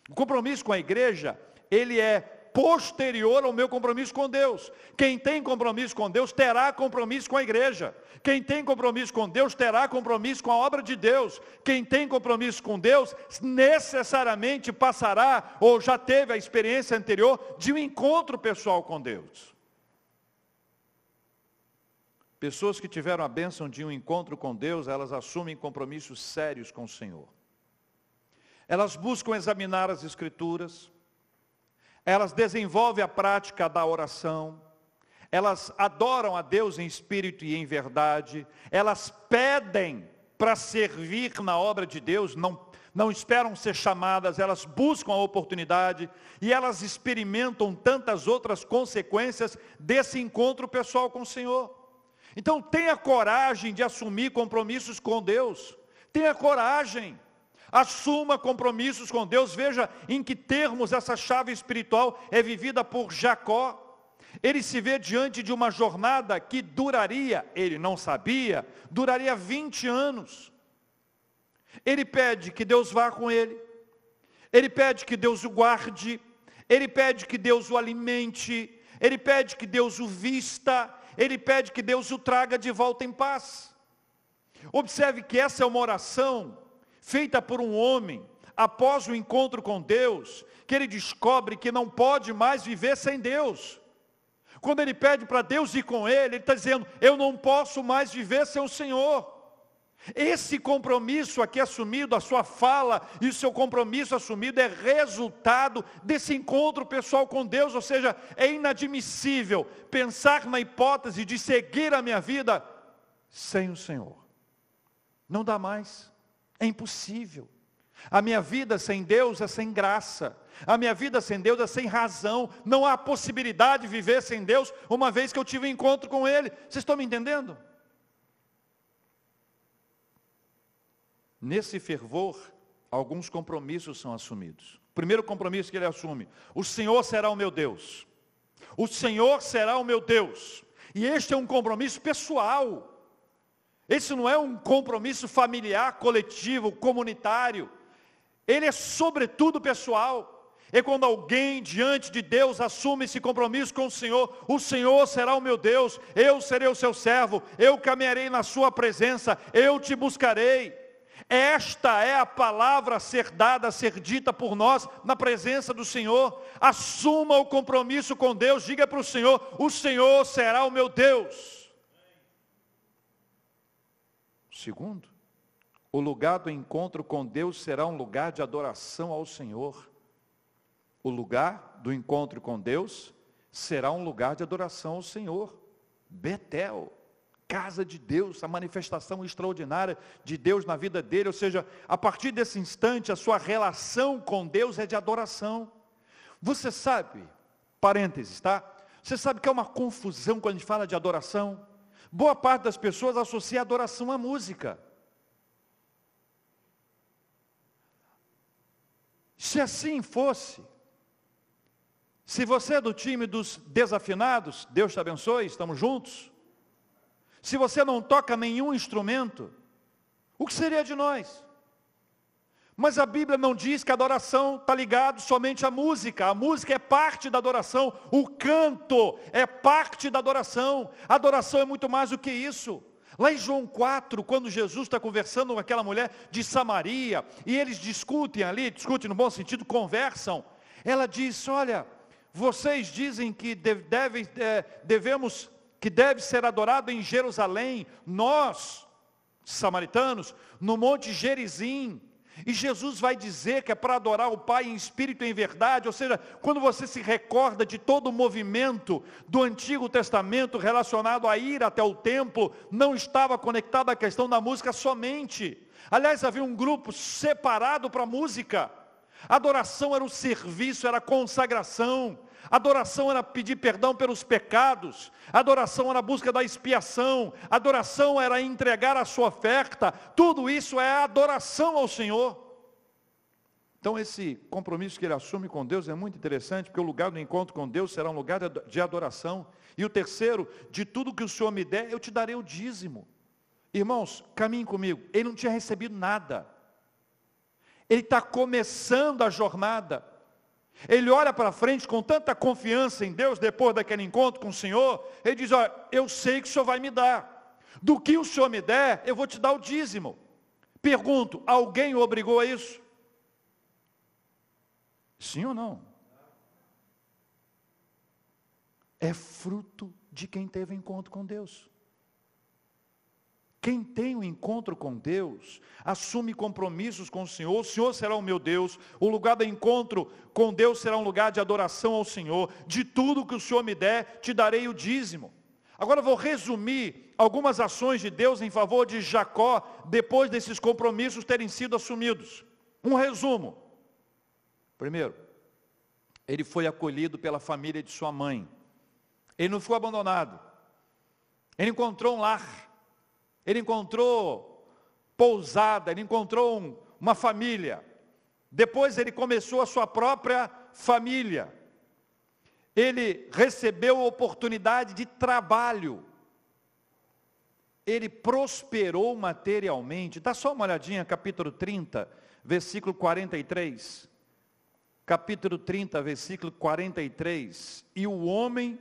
O 0.08 0.14
compromisso 0.14 0.64
com 0.64 0.72
a 0.72 0.78
igreja, 0.78 1.38
ele 1.68 2.00
é 2.00 2.37
posterior 2.58 3.44
ao 3.44 3.52
meu 3.52 3.68
compromisso 3.68 4.12
com 4.12 4.28
Deus. 4.28 4.72
Quem 4.96 5.16
tem 5.16 5.40
compromisso 5.40 5.94
com 5.94 6.10
Deus 6.10 6.32
terá 6.32 6.72
compromisso 6.72 7.30
com 7.30 7.36
a 7.36 7.42
igreja. 7.44 7.96
Quem 8.20 8.42
tem 8.42 8.64
compromisso 8.64 9.12
com 9.14 9.28
Deus 9.28 9.54
terá 9.54 9.86
compromisso 9.86 10.42
com 10.42 10.50
a 10.50 10.56
obra 10.56 10.82
de 10.82 10.96
Deus. 10.96 11.40
Quem 11.62 11.84
tem 11.84 12.08
compromisso 12.08 12.60
com 12.60 12.76
Deus 12.76 13.14
necessariamente 13.40 14.72
passará 14.72 15.56
ou 15.60 15.80
já 15.80 15.96
teve 15.96 16.32
a 16.32 16.36
experiência 16.36 16.96
anterior 16.96 17.38
de 17.58 17.72
um 17.72 17.78
encontro 17.78 18.36
pessoal 18.36 18.82
com 18.82 19.00
Deus. 19.00 19.54
Pessoas 22.40 22.80
que 22.80 22.88
tiveram 22.88 23.24
a 23.24 23.28
bênção 23.28 23.68
de 23.68 23.84
um 23.84 23.92
encontro 23.92 24.36
com 24.36 24.52
Deus, 24.52 24.88
elas 24.88 25.12
assumem 25.12 25.56
compromissos 25.56 26.20
sérios 26.20 26.72
com 26.72 26.82
o 26.82 26.88
Senhor. 26.88 27.28
Elas 28.66 28.96
buscam 28.96 29.36
examinar 29.36 29.90
as 29.90 30.02
Escrituras, 30.02 30.90
elas 32.08 32.32
desenvolvem 32.32 33.04
a 33.04 33.06
prática 33.06 33.68
da 33.68 33.84
oração, 33.84 34.58
elas 35.30 35.70
adoram 35.76 36.34
a 36.34 36.40
Deus 36.40 36.78
em 36.78 36.86
espírito 36.86 37.44
e 37.44 37.54
em 37.54 37.66
verdade, 37.66 38.46
elas 38.70 39.12
pedem 39.28 40.08
para 40.38 40.56
servir 40.56 41.38
na 41.42 41.58
obra 41.58 41.86
de 41.86 42.00
Deus, 42.00 42.34
não, 42.34 42.58
não 42.94 43.10
esperam 43.10 43.54
ser 43.54 43.74
chamadas, 43.74 44.38
elas 44.38 44.64
buscam 44.64 45.12
a 45.12 45.16
oportunidade 45.22 46.08
e 46.40 46.50
elas 46.50 46.80
experimentam 46.80 47.74
tantas 47.74 48.26
outras 48.26 48.64
consequências 48.64 49.58
desse 49.78 50.18
encontro 50.18 50.66
pessoal 50.66 51.10
com 51.10 51.20
o 51.20 51.26
Senhor. 51.26 51.76
Então 52.34 52.62
tenha 52.62 52.96
coragem 52.96 53.74
de 53.74 53.82
assumir 53.82 54.30
compromissos 54.30 54.98
com 54.98 55.20
Deus. 55.20 55.76
Tenha 56.10 56.34
coragem. 56.34 57.20
Assuma 57.70 58.38
compromissos 58.38 59.10
com 59.10 59.26
Deus. 59.26 59.54
Veja 59.54 59.88
em 60.08 60.22
que 60.22 60.34
termos 60.34 60.92
essa 60.92 61.16
chave 61.16 61.52
espiritual 61.52 62.22
é 62.30 62.42
vivida 62.42 62.84
por 62.84 63.12
Jacó. 63.12 63.84
Ele 64.42 64.62
se 64.62 64.80
vê 64.80 64.98
diante 64.98 65.42
de 65.42 65.52
uma 65.52 65.70
jornada 65.70 66.38
que 66.38 66.60
duraria, 66.62 67.44
ele 67.54 67.78
não 67.78 67.96
sabia, 67.96 68.66
duraria 68.90 69.34
20 69.34 69.88
anos. 69.88 70.52
Ele 71.84 72.04
pede 72.04 72.50
que 72.52 72.64
Deus 72.64 72.92
vá 72.92 73.10
com 73.10 73.30
ele. 73.30 73.60
Ele 74.52 74.68
pede 74.68 75.04
que 75.04 75.16
Deus 75.16 75.44
o 75.44 75.50
guarde. 75.50 76.20
Ele 76.68 76.88
pede 76.88 77.26
que 77.26 77.38
Deus 77.38 77.70
o 77.70 77.76
alimente. 77.76 78.78
Ele 79.00 79.18
pede 79.18 79.56
que 79.56 79.66
Deus 79.66 79.98
o 79.98 80.06
vista 80.06 80.94
ele 81.18 81.36
pede 81.36 81.72
que 81.72 81.82
Deus 81.82 82.12
o 82.12 82.18
traga 82.18 82.56
de 82.56 82.70
volta 82.70 83.04
em 83.04 83.10
paz. 83.10 83.74
Observe 84.72 85.20
que 85.20 85.38
essa 85.38 85.64
é 85.64 85.66
uma 85.66 85.80
oração 85.80 86.56
feita 87.08 87.40
por 87.40 87.58
um 87.58 87.74
homem 87.74 88.28
após 88.54 89.06
o 89.06 89.14
encontro 89.14 89.62
com 89.62 89.80
Deus, 89.80 90.44
que 90.66 90.74
ele 90.74 90.86
descobre 90.86 91.56
que 91.56 91.72
não 91.72 91.88
pode 91.88 92.34
mais 92.34 92.62
viver 92.62 92.96
sem 92.96 93.18
Deus. 93.18 93.80
Quando 94.60 94.80
ele 94.80 94.92
pede 94.92 95.24
para 95.24 95.40
Deus 95.40 95.74
ir 95.74 95.84
com 95.84 96.06
ele, 96.06 96.34
ele 96.34 96.36
está 96.36 96.54
dizendo: 96.54 96.86
Eu 97.00 97.16
não 97.16 97.34
posso 97.34 97.82
mais 97.82 98.12
viver 98.12 98.46
sem 98.46 98.60
o 98.60 98.68
Senhor. 98.68 99.38
Esse 100.14 100.58
compromisso 100.58 101.40
aqui 101.40 101.58
assumido, 101.60 102.14
a 102.14 102.20
sua 102.20 102.44
fala 102.44 103.00
e 103.20 103.28
o 103.28 103.32
seu 103.32 103.50
compromisso 103.50 104.14
assumido 104.14 104.60
é 104.60 104.68
resultado 104.68 105.84
desse 106.02 106.34
encontro 106.34 106.84
pessoal 106.84 107.26
com 107.26 107.44
Deus, 107.44 107.74
ou 107.74 107.82
seja, 107.82 108.14
é 108.36 108.52
inadmissível 108.52 109.64
pensar 109.90 110.46
na 110.46 110.60
hipótese 110.60 111.24
de 111.24 111.38
seguir 111.38 111.94
a 111.94 112.02
minha 112.02 112.20
vida 112.20 112.62
sem 113.30 113.70
o 113.70 113.76
Senhor. 113.76 114.16
Não 115.28 115.42
dá 115.42 115.58
mais, 115.58 116.10
é 116.58 116.66
impossível. 116.66 117.48
A 118.10 118.22
minha 118.22 118.40
vida 118.40 118.78
sem 118.78 119.02
Deus 119.02 119.40
é 119.40 119.46
sem 119.46 119.72
graça. 119.72 120.36
A 120.66 120.78
minha 120.78 120.94
vida 120.94 121.20
sem 121.20 121.40
Deus 121.40 121.60
é 121.60 121.66
sem 121.66 121.86
razão. 121.86 122.48
Não 122.64 122.86
há 122.86 122.96
possibilidade 122.96 123.82
de 123.82 123.88
viver 123.88 124.22
sem 124.22 124.44
Deus, 124.44 124.72
uma 124.88 125.10
vez 125.10 125.32
que 125.32 125.38
eu 125.38 125.44
tive 125.44 125.66
um 125.66 125.70
encontro 125.70 126.08
com 126.08 126.26
Ele. 126.26 126.50
Vocês 126.50 126.76
estão 126.76 126.96
me 126.96 127.04
entendendo? 127.04 127.56
Nesse 131.40 131.78
fervor, 131.78 132.36
alguns 132.90 133.28
compromissos 133.28 134.00
são 134.00 134.12
assumidos. 134.12 134.80
O 134.90 134.94
primeiro 134.94 135.22
compromisso 135.22 135.70
que 135.70 135.76
ele 135.76 135.86
assume: 135.86 136.28
o 136.54 136.64
Senhor 136.64 137.02
será 137.04 137.30
o 137.30 137.36
meu 137.36 137.50
Deus. 137.50 138.06
O 138.76 138.88
Senhor 138.88 139.40
será 139.40 139.78
o 139.78 139.84
meu 139.84 140.00
Deus. 140.00 140.64
E 140.94 141.04
este 141.04 141.34
é 141.34 141.36
um 141.36 141.46
compromisso 141.46 142.00
pessoal. 142.00 142.97
Esse 143.88 144.14
não 144.14 144.28
é 144.28 144.36
um 144.36 144.54
compromisso 144.54 145.26
familiar, 145.26 145.98
coletivo, 145.98 146.70
comunitário. 146.70 147.70
ele 148.46 148.66
é 148.66 148.72
sobretudo 148.72 149.60
pessoal. 149.60 150.34
É 150.70 150.82
quando 150.82 151.04
alguém 151.04 151.62
diante 151.62 152.10
de 152.10 152.20
Deus 152.20 152.60
assume 152.60 153.06
esse 153.06 153.18
compromisso 153.20 153.72
com 153.72 153.86
o 153.86 153.90
Senhor, 153.90 154.44
o 154.46 154.58
Senhor 154.58 155.06
será 155.06 155.34
o 155.34 155.40
meu 155.40 155.56
Deus, 155.56 155.98
eu 156.14 156.42
serei 156.42 156.68
o 156.68 156.74
seu 156.74 156.92
servo, 156.92 157.42
eu 157.58 157.78
caminharei 157.78 158.28
na 158.28 158.42
sua 158.42 158.70
presença, 158.70 159.38
eu 159.54 159.80
te 159.80 159.96
buscarei. 159.96 160.76
Esta 161.26 162.04
é 162.04 162.14
a 162.14 162.26
palavra 162.26 162.96
a 162.96 163.00
ser 163.00 163.30
dada, 163.30 163.68
a 163.68 163.72
ser 163.72 163.98
dita 163.98 164.30
por 164.30 164.54
nós 164.54 164.86
na 165.04 165.16
presença 165.16 165.72
do 165.72 165.84
Senhor. 165.84 166.42
Assuma 166.60 167.38
o 167.38 167.46
compromisso 167.46 168.14
com 168.14 168.34
Deus, 168.34 168.64
diga 168.64 168.86
para 168.86 169.00
o 169.00 169.04
Senhor: 169.04 169.56
o 169.58 169.70
Senhor 169.70 170.24
será 170.26 170.64
o 170.64 170.70
meu 170.70 170.88
Deus. 170.88 171.57
Segundo, 174.58 175.08
o 175.92 176.00
lugar 176.00 176.38
do 176.40 176.50
encontro 176.50 177.04
com 177.04 177.24
Deus 177.24 177.62
será 177.62 177.86
um 177.86 177.96
lugar 177.96 178.32
de 178.32 178.42
adoração 178.42 179.12
ao 179.12 179.24
Senhor. 179.24 179.88
O 181.00 181.10
lugar 181.10 181.78
do 181.80 181.92
encontro 181.92 182.40
com 182.40 182.58
Deus 182.58 183.14
será 183.52 183.92
um 183.92 184.02
lugar 184.02 184.34
de 184.34 184.42
adoração 184.42 184.94
ao 184.94 185.02
Senhor. 185.02 185.56
Betel 186.10 186.92
casa 187.46 187.84
de 187.84 188.00
Deus, 188.00 188.42
a 188.42 188.48
manifestação 188.48 189.24
extraordinária 189.24 189.96
de 190.24 190.36
Deus 190.36 190.66
na 190.66 190.76
vida 190.76 191.00
dele, 191.00 191.28
ou 191.28 191.32
seja, 191.32 191.64
a 191.86 191.96
partir 191.96 192.32
desse 192.32 192.58
instante 192.58 193.12
a 193.12 193.16
sua 193.16 193.38
relação 193.38 194.20
com 194.20 194.44
Deus 194.44 194.76
é 194.76 194.86
de 194.86 194.96
adoração. 194.96 195.70
Você 196.42 196.72
sabe, 196.72 197.22
parênteses, 197.80 198.40
tá? 198.40 198.62
Você 199.04 199.16
sabe 199.16 199.40
que 199.40 199.48
é 199.48 199.52
uma 199.52 199.64
confusão 199.64 200.40
quando 200.40 200.56
a 200.56 200.58
gente 200.58 200.66
fala 200.66 200.84
de 200.84 200.96
adoração? 200.96 201.64
Boa 202.10 202.34
parte 202.34 202.62
das 202.62 202.76
pessoas 202.76 203.16
associa 203.16 203.60
adoração 203.60 204.10
à 204.10 204.18
música. 204.18 204.78
Se 209.36 209.60
assim 209.60 210.02
fosse, 210.02 210.64
se 212.24 212.44
você 212.44 212.74
é 212.74 212.80
do 212.80 212.92
time 212.92 213.26
dos 213.26 213.56
desafinados, 213.66 214.66
Deus 214.70 214.92
te 214.92 215.00
abençoe, 215.00 215.46
estamos 215.46 215.78
juntos 215.78 216.30
se 217.42 217.56
você 217.56 217.84
não 217.84 218.02
toca 218.02 218.36
nenhum 218.36 218.74
instrumento, 218.74 219.52
o 220.38 220.46
que 220.46 220.52
seria 220.52 220.84
de 220.84 220.94
nós? 220.94 221.44
Mas 222.80 222.96
a 222.96 223.04
Bíblia 223.04 223.36
não 223.36 223.56
diz 223.56 223.82
que 223.82 223.90
a 223.90 223.94
adoração 223.94 224.54
está 224.54 224.72
ligado 224.72 225.20
somente 225.20 225.66
à 225.66 225.70
música. 225.70 226.26
A 226.26 226.34
música 226.34 226.74
é 226.74 226.78
parte 226.78 227.28
da 227.28 227.36
adoração. 227.38 227.92
O 228.08 228.28
canto 228.28 229.18
é 229.32 229.44
parte 229.44 230.08
da 230.08 230.20
adoração. 230.20 230.88
A 231.08 231.16
adoração 231.16 231.58
é 231.58 231.64
muito 231.64 231.88
mais 231.88 232.10
do 232.10 232.18
que 232.18 232.30
isso. 232.30 232.80
Lá 233.18 233.32
em 233.32 233.36
João 233.36 233.66
4, 233.66 234.22
quando 234.22 234.48
Jesus 234.48 234.86
está 234.86 235.00
conversando 235.00 235.54
com 235.54 235.58
aquela 235.58 235.82
mulher 235.82 236.08
de 236.30 236.44
Samaria, 236.44 237.24
e 237.44 237.56
eles 237.58 237.78
discutem 237.78 238.44
ali, 238.44 238.70
discutem 238.70 239.08
no 239.08 239.14
bom 239.16 239.28
sentido, 239.28 239.64
conversam, 239.64 240.44
ela 240.84 241.08
diz, 241.08 241.48
olha, 241.48 241.84
vocês 242.32 242.86
dizem 242.86 243.32
que 243.32 243.56
deve, 243.56 244.28
é, 244.36 244.64
devemos 244.84 245.50
que 245.80 245.90
deve 245.90 246.20
ser 246.20 246.44
adorado 246.44 246.92
em 246.92 247.02
Jerusalém, 247.02 247.88
nós, 248.06 248.86
samaritanos, 249.44 250.32
no 250.60 250.76
monte 250.76 251.12
Gerizim. 251.12 252.00
E 252.46 252.52
Jesus 252.52 253.00
vai 253.00 253.16
dizer 253.16 253.62
que 253.62 253.72
é 253.72 253.74
para 253.74 253.96
adorar 253.96 254.32
o 254.32 254.38
Pai 254.38 254.64
em 254.64 254.74
espírito 254.74 255.24
e 255.24 255.30
em 255.30 255.34
verdade, 255.34 255.88
ou 255.88 255.92
seja, 255.92 256.18
quando 256.40 256.60
você 256.60 256.86
se 256.86 257.00
recorda 257.00 257.66
de 257.66 257.78
todo 257.78 258.08
o 258.08 258.12
movimento 258.12 259.02
do 259.26 259.42
Antigo 259.42 259.88
Testamento 259.88 260.58
relacionado 260.58 261.26
a 261.26 261.36
ir 261.36 261.62
até 261.62 261.82
o 261.82 261.94
templo, 261.94 262.52
não 262.70 262.94
estava 262.94 263.36
conectado 263.36 263.90
à 263.90 263.96
questão 263.96 264.28
da 264.28 264.40
música 264.40 264.72
somente. 264.72 265.58
Aliás, 265.90 266.24
havia 266.24 266.44
um 266.44 266.54
grupo 266.54 266.92
separado 266.92 267.90
para 267.90 268.02
a 268.02 268.06
música. 268.06 268.70
Adoração 269.28 269.94
era 269.94 270.04
o 270.04 270.08
serviço, 270.08 270.86
era 270.86 270.98
a 270.98 271.02
consagração. 271.02 272.18
Adoração 272.50 273.10
era 273.10 273.22
pedir 273.22 273.56
perdão 273.56 273.94
pelos 273.94 274.22
pecados, 274.22 275.12
adoração 275.32 275.90
era 275.90 275.98
a 275.98 276.02
busca 276.02 276.32
da 276.32 276.42
expiação, 276.42 277.32
adoração 277.50 278.20
era 278.20 278.40
entregar 278.40 278.96
a 278.96 279.04
sua 279.04 279.28
oferta, 279.28 279.92
tudo 279.92 280.48
isso 280.48 280.80
é 280.80 281.02
adoração 281.02 281.76
ao 281.76 281.88
Senhor. 281.88 282.48
Então 283.80 283.98
esse 283.98 284.36
compromisso 284.50 284.98
que 284.98 285.06
ele 285.06 285.14
assume 285.14 285.48
com 285.48 285.64
Deus 285.64 285.88
é 285.88 285.94
muito 285.94 286.16
interessante, 286.16 286.66
porque 286.66 286.80
o 286.80 286.84
lugar 286.84 287.10
do 287.10 287.18
encontro 287.18 287.54
com 287.54 287.68
Deus 287.68 287.92
será 287.92 288.10
um 288.10 288.14
lugar 288.14 288.40
de 288.66 288.80
adoração. 288.80 289.46
E 289.76 289.84
o 289.84 289.88
terceiro, 289.88 290.48
de 290.70 290.84
tudo 290.84 291.14
que 291.14 291.22
o 291.22 291.28
Senhor 291.28 291.50
me 291.52 291.64
der, 291.64 291.90
eu 291.90 292.00
te 292.00 292.10
darei 292.10 292.34
o 292.34 292.42
dízimo. 292.42 293.06
Irmãos, 293.72 294.24
caminhe 294.34 294.64
comigo, 294.64 295.00
ele 295.12 295.28
não 295.28 295.34
tinha 295.34 295.52
recebido 295.52 295.94
nada. 295.94 296.46
Ele 297.88 298.00
está 298.00 298.20
começando 298.20 299.22
a 299.22 299.30
jornada. 299.30 300.04
Ele 300.86 301.10
olha 301.10 301.32
para 301.32 301.50
frente 301.50 301.88
com 301.88 302.02
tanta 302.02 302.34
confiança 302.34 303.04
em 303.04 303.12
Deus, 303.12 303.38
depois 303.38 303.74
daquele 303.74 304.02
encontro 304.02 304.40
com 304.40 304.48
o 304.48 304.52
Senhor, 304.52 305.04
ele 305.24 305.34
diz, 305.34 305.50
olha, 305.50 305.72
eu 305.90 306.08
sei 306.08 306.40
que 306.40 306.48
o 306.48 306.50
Senhor 306.50 306.64
vai 306.64 306.78
me 306.78 306.90
dar. 306.90 307.56
Do 307.82 307.98
que 308.00 308.18
o 308.18 308.24
Senhor 308.24 308.48
me 308.48 308.60
der, 308.60 309.02
eu 309.04 309.16
vou 309.16 309.26
te 309.26 309.40
dar 309.40 309.52
o 309.52 309.58
dízimo. 309.58 310.18
Pergunto, 310.80 311.42
alguém 311.46 311.94
o 311.94 312.00
obrigou 312.00 312.38
a 312.38 312.44
isso? 312.44 312.80
Sim 315.18 315.46
ou 315.46 315.54
não? 315.54 315.82
É 319.00 319.12
fruto 319.12 319.92
de 320.12 320.26
quem 320.28 320.46
teve 320.46 320.74
encontro 320.74 321.10
com 321.10 321.24
Deus. 321.24 321.68
Quem 323.60 323.82
tem 323.82 324.14
um 324.14 324.22
encontro 324.22 324.76
com 324.76 324.96
Deus, 324.96 325.60
assume 325.84 326.32
compromissos 326.32 327.10
com 327.10 327.22
o 327.22 327.28
Senhor, 327.28 327.58
o 327.58 327.64
Senhor 327.64 327.92
será 327.92 328.14
o 328.14 328.22
meu 328.22 328.38
Deus, 328.38 328.78
o 329.00 329.08
lugar 329.08 329.34
do 329.34 329.44
encontro 329.44 330.10
com 330.32 330.52
Deus 330.52 330.80
será 330.80 330.96
um 330.96 331.02
lugar 331.02 331.32
de 331.32 331.40
adoração 331.40 331.94
ao 331.94 332.04
Senhor, 332.04 332.52
de 332.66 332.84
tudo 332.84 333.26
que 333.26 333.34
o 333.34 333.40
Senhor 333.40 333.64
me 333.64 333.74
der, 333.74 334.20
te 334.20 334.32
darei 334.32 334.68
o 334.68 334.74
dízimo. 334.74 335.32
Agora 335.76 336.00
vou 336.00 336.14
resumir 336.14 337.12
algumas 337.18 337.58
ações 337.58 338.00
de 338.00 338.10
Deus 338.10 338.40
em 338.40 338.50
favor 338.50 338.86
de 338.86 339.00
Jacó, 339.00 339.60
depois 339.86 340.30
desses 340.30 340.60
compromissos 340.60 341.24
terem 341.24 341.48
sido 341.48 341.74
assumidos. 341.74 342.44
Um 342.82 342.94
resumo. 342.94 343.60
Primeiro, 344.76 345.14
ele 346.28 346.44
foi 346.44 346.66
acolhido 346.66 347.18
pela 347.18 347.40
família 347.40 347.82
de 347.82 347.90
sua 347.90 348.12
mãe. 348.12 348.48
Ele 349.36 349.48
não 349.48 349.60
foi 349.60 349.76
abandonado. 349.76 350.38
Ele 351.56 351.70
encontrou 351.70 352.16
um 352.16 352.20
lar 352.20 352.67
ele 353.48 353.60
encontrou 353.60 354.62
pousada, 355.16 355.90
ele 355.90 356.02
encontrou 356.02 356.60
um, 356.60 356.76
uma 357.00 357.14
família. 357.14 357.82
Depois 358.50 358.98
ele 358.98 359.10
começou 359.10 359.62
a 359.62 359.66
sua 359.66 359.86
própria 359.86 360.50
família. 360.74 361.50
Ele 362.76 363.26
recebeu 363.32 364.04
oportunidade 364.04 364.92
de 364.92 365.06
trabalho. 365.06 366.04
Ele 367.86 368.06
prosperou 368.06 369.16
materialmente. 369.16 370.20
Dá 370.20 370.34
só 370.34 370.52
uma 370.52 370.66
olhadinha, 370.66 371.02
capítulo 371.02 371.50
30, 371.50 372.06
versículo 372.44 372.92
43. 372.92 374.06
Capítulo 375.06 375.56
30, 375.56 376.02
versículo 376.02 376.52
43. 376.52 377.82
E 377.96 378.06
o 378.06 378.26
homem, 378.26 378.78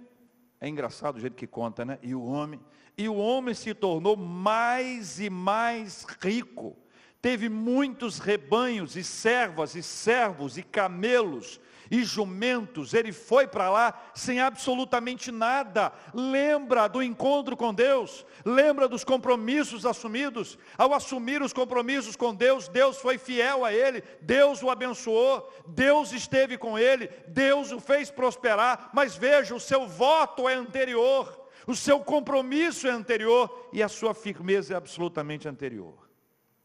é 0.60 0.68
engraçado 0.68 1.16
o 1.16 1.22
jeito 1.22 1.38
que 1.38 1.48
conta, 1.48 1.86
né? 1.86 1.98
E 2.02 2.14
o 2.14 2.26
homem, 2.26 2.60
e 2.98 3.08
o 3.08 3.16
homem 3.16 3.54
se 3.54 3.74
tornou 3.74 4.18
mais 4.18 5.20
e 5.20 5.30
mais 5.30 6.06
rico. 6.20 6.76
Teve 7.22 7.48
muitos 7.50 8.20
rebanhos 8.20 8.96
e 8.96 9.04
servas 9.04 9.76
e 9.76 9.84
servos 9.84 10.58
e 10.58 10.64
camelos 10.64 11.60
e 11.92 12.04
jumentos. 12.04 12.94
Ele 12.94 13.12
foi 13.12 13.48
para 13.48 13.70
lá 13.70 14.12
sem 14.14 14.40
absolutamente 14.40 15.32
nada. 15.32 15.92
Lembra 16.14 16.88
do 16.88 17.02
encontro 17.02 17.56
com 17.56 17.74
Deus, 17.74 18.26
lembra 18.46 18.88
dos 18.88 19.04
compromissos 19.04 19.86
assumidos. 19.86 20.58
Ao 20.78 20.94
assumir 20.94 21.42
os 21.42 21.54
compromissos 21.54 22.16
com 22.16 22.34
Deus, 22.34 22.68
Deus 22.68 22.98
foi 22.98 23.18
fiel 23.18 23.64
a 23.64 23.74
ele, 23.74 24.04
Deus 24.22 24.64
o 24.64 24.70
abençoou, 24.70 25.52
Deus 25.68 26.12
esteve 26.12 26.58
com 26.58 26.78
ele, 26.78 27.10
Deus 27.28 27.72
o 27.72 27.80
fez 27.80 28.10
prosperar. 28.10 28.90
Mas 28.94 29.16
veja, 29.16 29.54
o 29.54 29.60
seu 29.60 29.88
voto 29.88 30.48
é 30.50 30.56
anterior 30.56 31.47
o 31.66 31.76
seu 31.76 32.00
compromisso 32.00 32.88
é 32.88 32.92
anterior 32.92 33.70
e 33.74 33.82
a 33.82 33.88
sua 33.88 34.14
firmeza 34.14 34.74
é 34.74 34.78
absolutamente 34.78 35.48
anterior. 35.48 36.08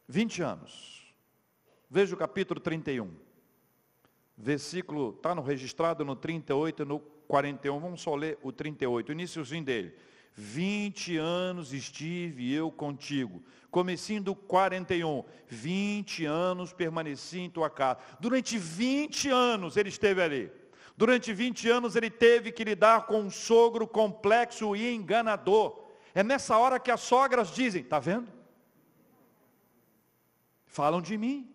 20 0.07 0.41
anos. 0.41 1.13
Veja 1.89 2.13
o 2.13 2.17
capítulo 2.17 2.59
31. 2.59 3.11
Versículo, 4.37 5.11
está 5.11 5.33
no 5.33 5.41
registrado 5.41 6.03
no 6.03 6.15
38 6.15 6.83
e 6.83 6.85
no 6.85 6.99
41. 7.27 7.79
Vamos 7.79 8.01
só 8.01 8.15
ler 8.15 8.37
o 8.41 8.51
38, 8.51 9.09
o 9.09 9.11
iníciozinho 9.11 9.63
dele. 9.63 9.95
20 10.35 11.17
anos 11.17 11.73
estive 11.73 12.51
eu 12.51 12.71
contigo. 12.71 13.43
Comecinho 13.69 14.23
do 14.23 14.35
41. 14.35 15.23
20 15.47 16.25
anos 16.25 16.73
permaneci 16.73 17.39
em 17.39 17.49
tua 17.49 17.69
casa. 17.69 17.99
Durante 18.19 18.57
20 18.57 19.29
anos 19.29 19.77
ele 19.77 19.89
esteve 19.89 20.21
ali. 20.21 20.51
Durante 20.95 21.33
20 21.33 21.69
anos 21.69 21.95
ele 21.95 22.09
teve 22.09 22.51
que 22.51 22.63
lidar 22.63 23.07
com 23.07 23.21
um 23.21 23.31
sogro 23.31 23.87
complexo 23.87 24.75
e 24.75 24.93
enganador. 24.93 25.83
É 26.13 26.23
nessa 26.23 26.57
hora 26.57 26.79
que 26.79 26.91
as 26.91 27.01
sogras 27.01 27.49
dizem: 27.49 27.81
está 27.81 27.99
vendo? 27.99 28.31
Falam 30.67 31.01
de 31.01 31.17
mim. 31.17 31.49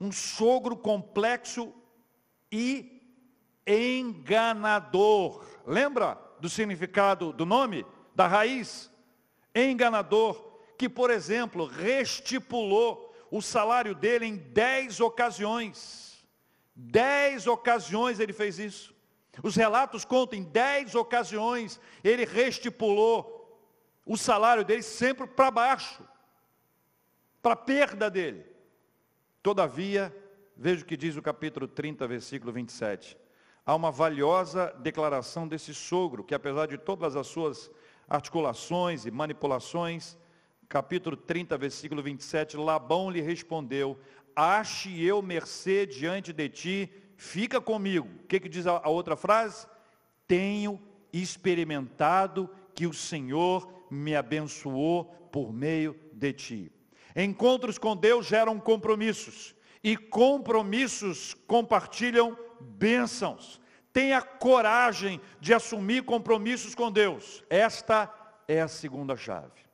Um 0.00 0.12
sogro 0.12 0.76
complexo 0.76 1.72
e 2.52 3.02
enganador. 3.66 5.44
Lembra 5.66 6.18
do 6.40 6.48
significado 6.48 7.32
do 7.32 7.44
nome? 7.44 7.84
Da 8.14 8.26
raiz? 8.26 8.90
Enganador, 9.54 10.36
que, 10.76 10.88
por 10.88 11.10
exemplo, 11.10 11.66
restipulou 11.66 13.07
o 13.30 13.42
salário 13.42 13.94
dele 13.94 14.26
em 14.26 14.36
dez 14.36 15.00
ocasiões. 15.00 16.24
Dez 16.74 17.46
ocasiões 17.46 18.20
ele 18.20 18.32
fez 18.32 18.58
isso. 18.58 18.94
Os 19.42 19.54
relatos 19.54 20.04
contam 20.04 20.38
em 20.38 20.42
dez 20.42 20.94
ocasiões 20.94 21.80
ele 22.02 22.24
restipulou 22.24 23.36
o 24.04 24.16
salário 24.16 24.64
dele 24.64 24.82
sempre 24.82 25.26
para 25.26 25.50
baixo, 25.50 26.02
para 27.42 27.52
a 27.52 27.56
perda 27.56 28.10
dele. 28.10 28.44
Todavia, 29.42 30.14
veja 30.56 30.82
o 30.82 30.86
que 30.86 30.96
diz 30.96 31.16
o 31.16 31.22
capítulo 31.22 31.68
30, 31.68 32.06
versículo 32.08 32.52
27. 32.52 33.16
Há 33.64 33.74
uma 33.74 33.90
valiosa 33.90 34.74
declaração 34.78 35.46
desse 35.46 35.74
sogro, 35.74 36.24
que 36.24 36.34
apesar 36.34 36.66
de 36.66 36.78
todas 36.78 37.14
as 37.14 37.26
suas 37.26 37.70
articulações 38.08 39.04
e 39.04 39.10
manipulações, 39.10 40.16
capítulo 40.68 41.16
30, 41.16 41.56
versículo 41.56 42.02
27, 42.02 42.56
Labão 42.56 43.10
lhe 43.10 43.20
respondeu, 43.20 43.98
ache 44.36 45.02
eu 45.02 45.22
mercê 45.22 45.86
diante 45.86 46.32
de 46.32 46.48
ti, 46.48 46.92
fica 47.16 47.60
comigo. 47.60 48.08
O 48.22 48.26
que, 48.26 48.38
que 48.38 48.48
diz 48.48 48.66
a, 48.66 48.80
a 48.84 48.88
outra 48.88 49.16
frase? 49.16 49.66
Tenho 50.26 50.80
experimentado 51.12 52.50
que 52.74 52.86
o 52.86 52.92
Senhor 52.92 53.86
me 53.90 54.14
abençoou 54.14 55.04
por 55.32 55.52
meio 55.52 55.96
de 56.12 56.32
ti. 56.32 56.72
Encontros 57.16 57.78
com 57.78 57.96
Deus 57.96 58.26
geram 58.26 58.60
compromissos, 58.60 59.54
e 59.82 59.96
compromissos 59.96 61.34
compartilham 61.46 62.36
bênçãos. 62.60 63.60
Tenha 63.92 64.20
coragem 64.20 65.20
de 65.40 65.54
assumir 65.54 66.04
compromissos 66.04 66.74
com 66.74 66.92
Deus. 66.92 67.42
Esta 67.48 68.12
é 68.46 68.60
a 68.60 68.68
segunda 68.68 69.16
chave. 69.16 69.67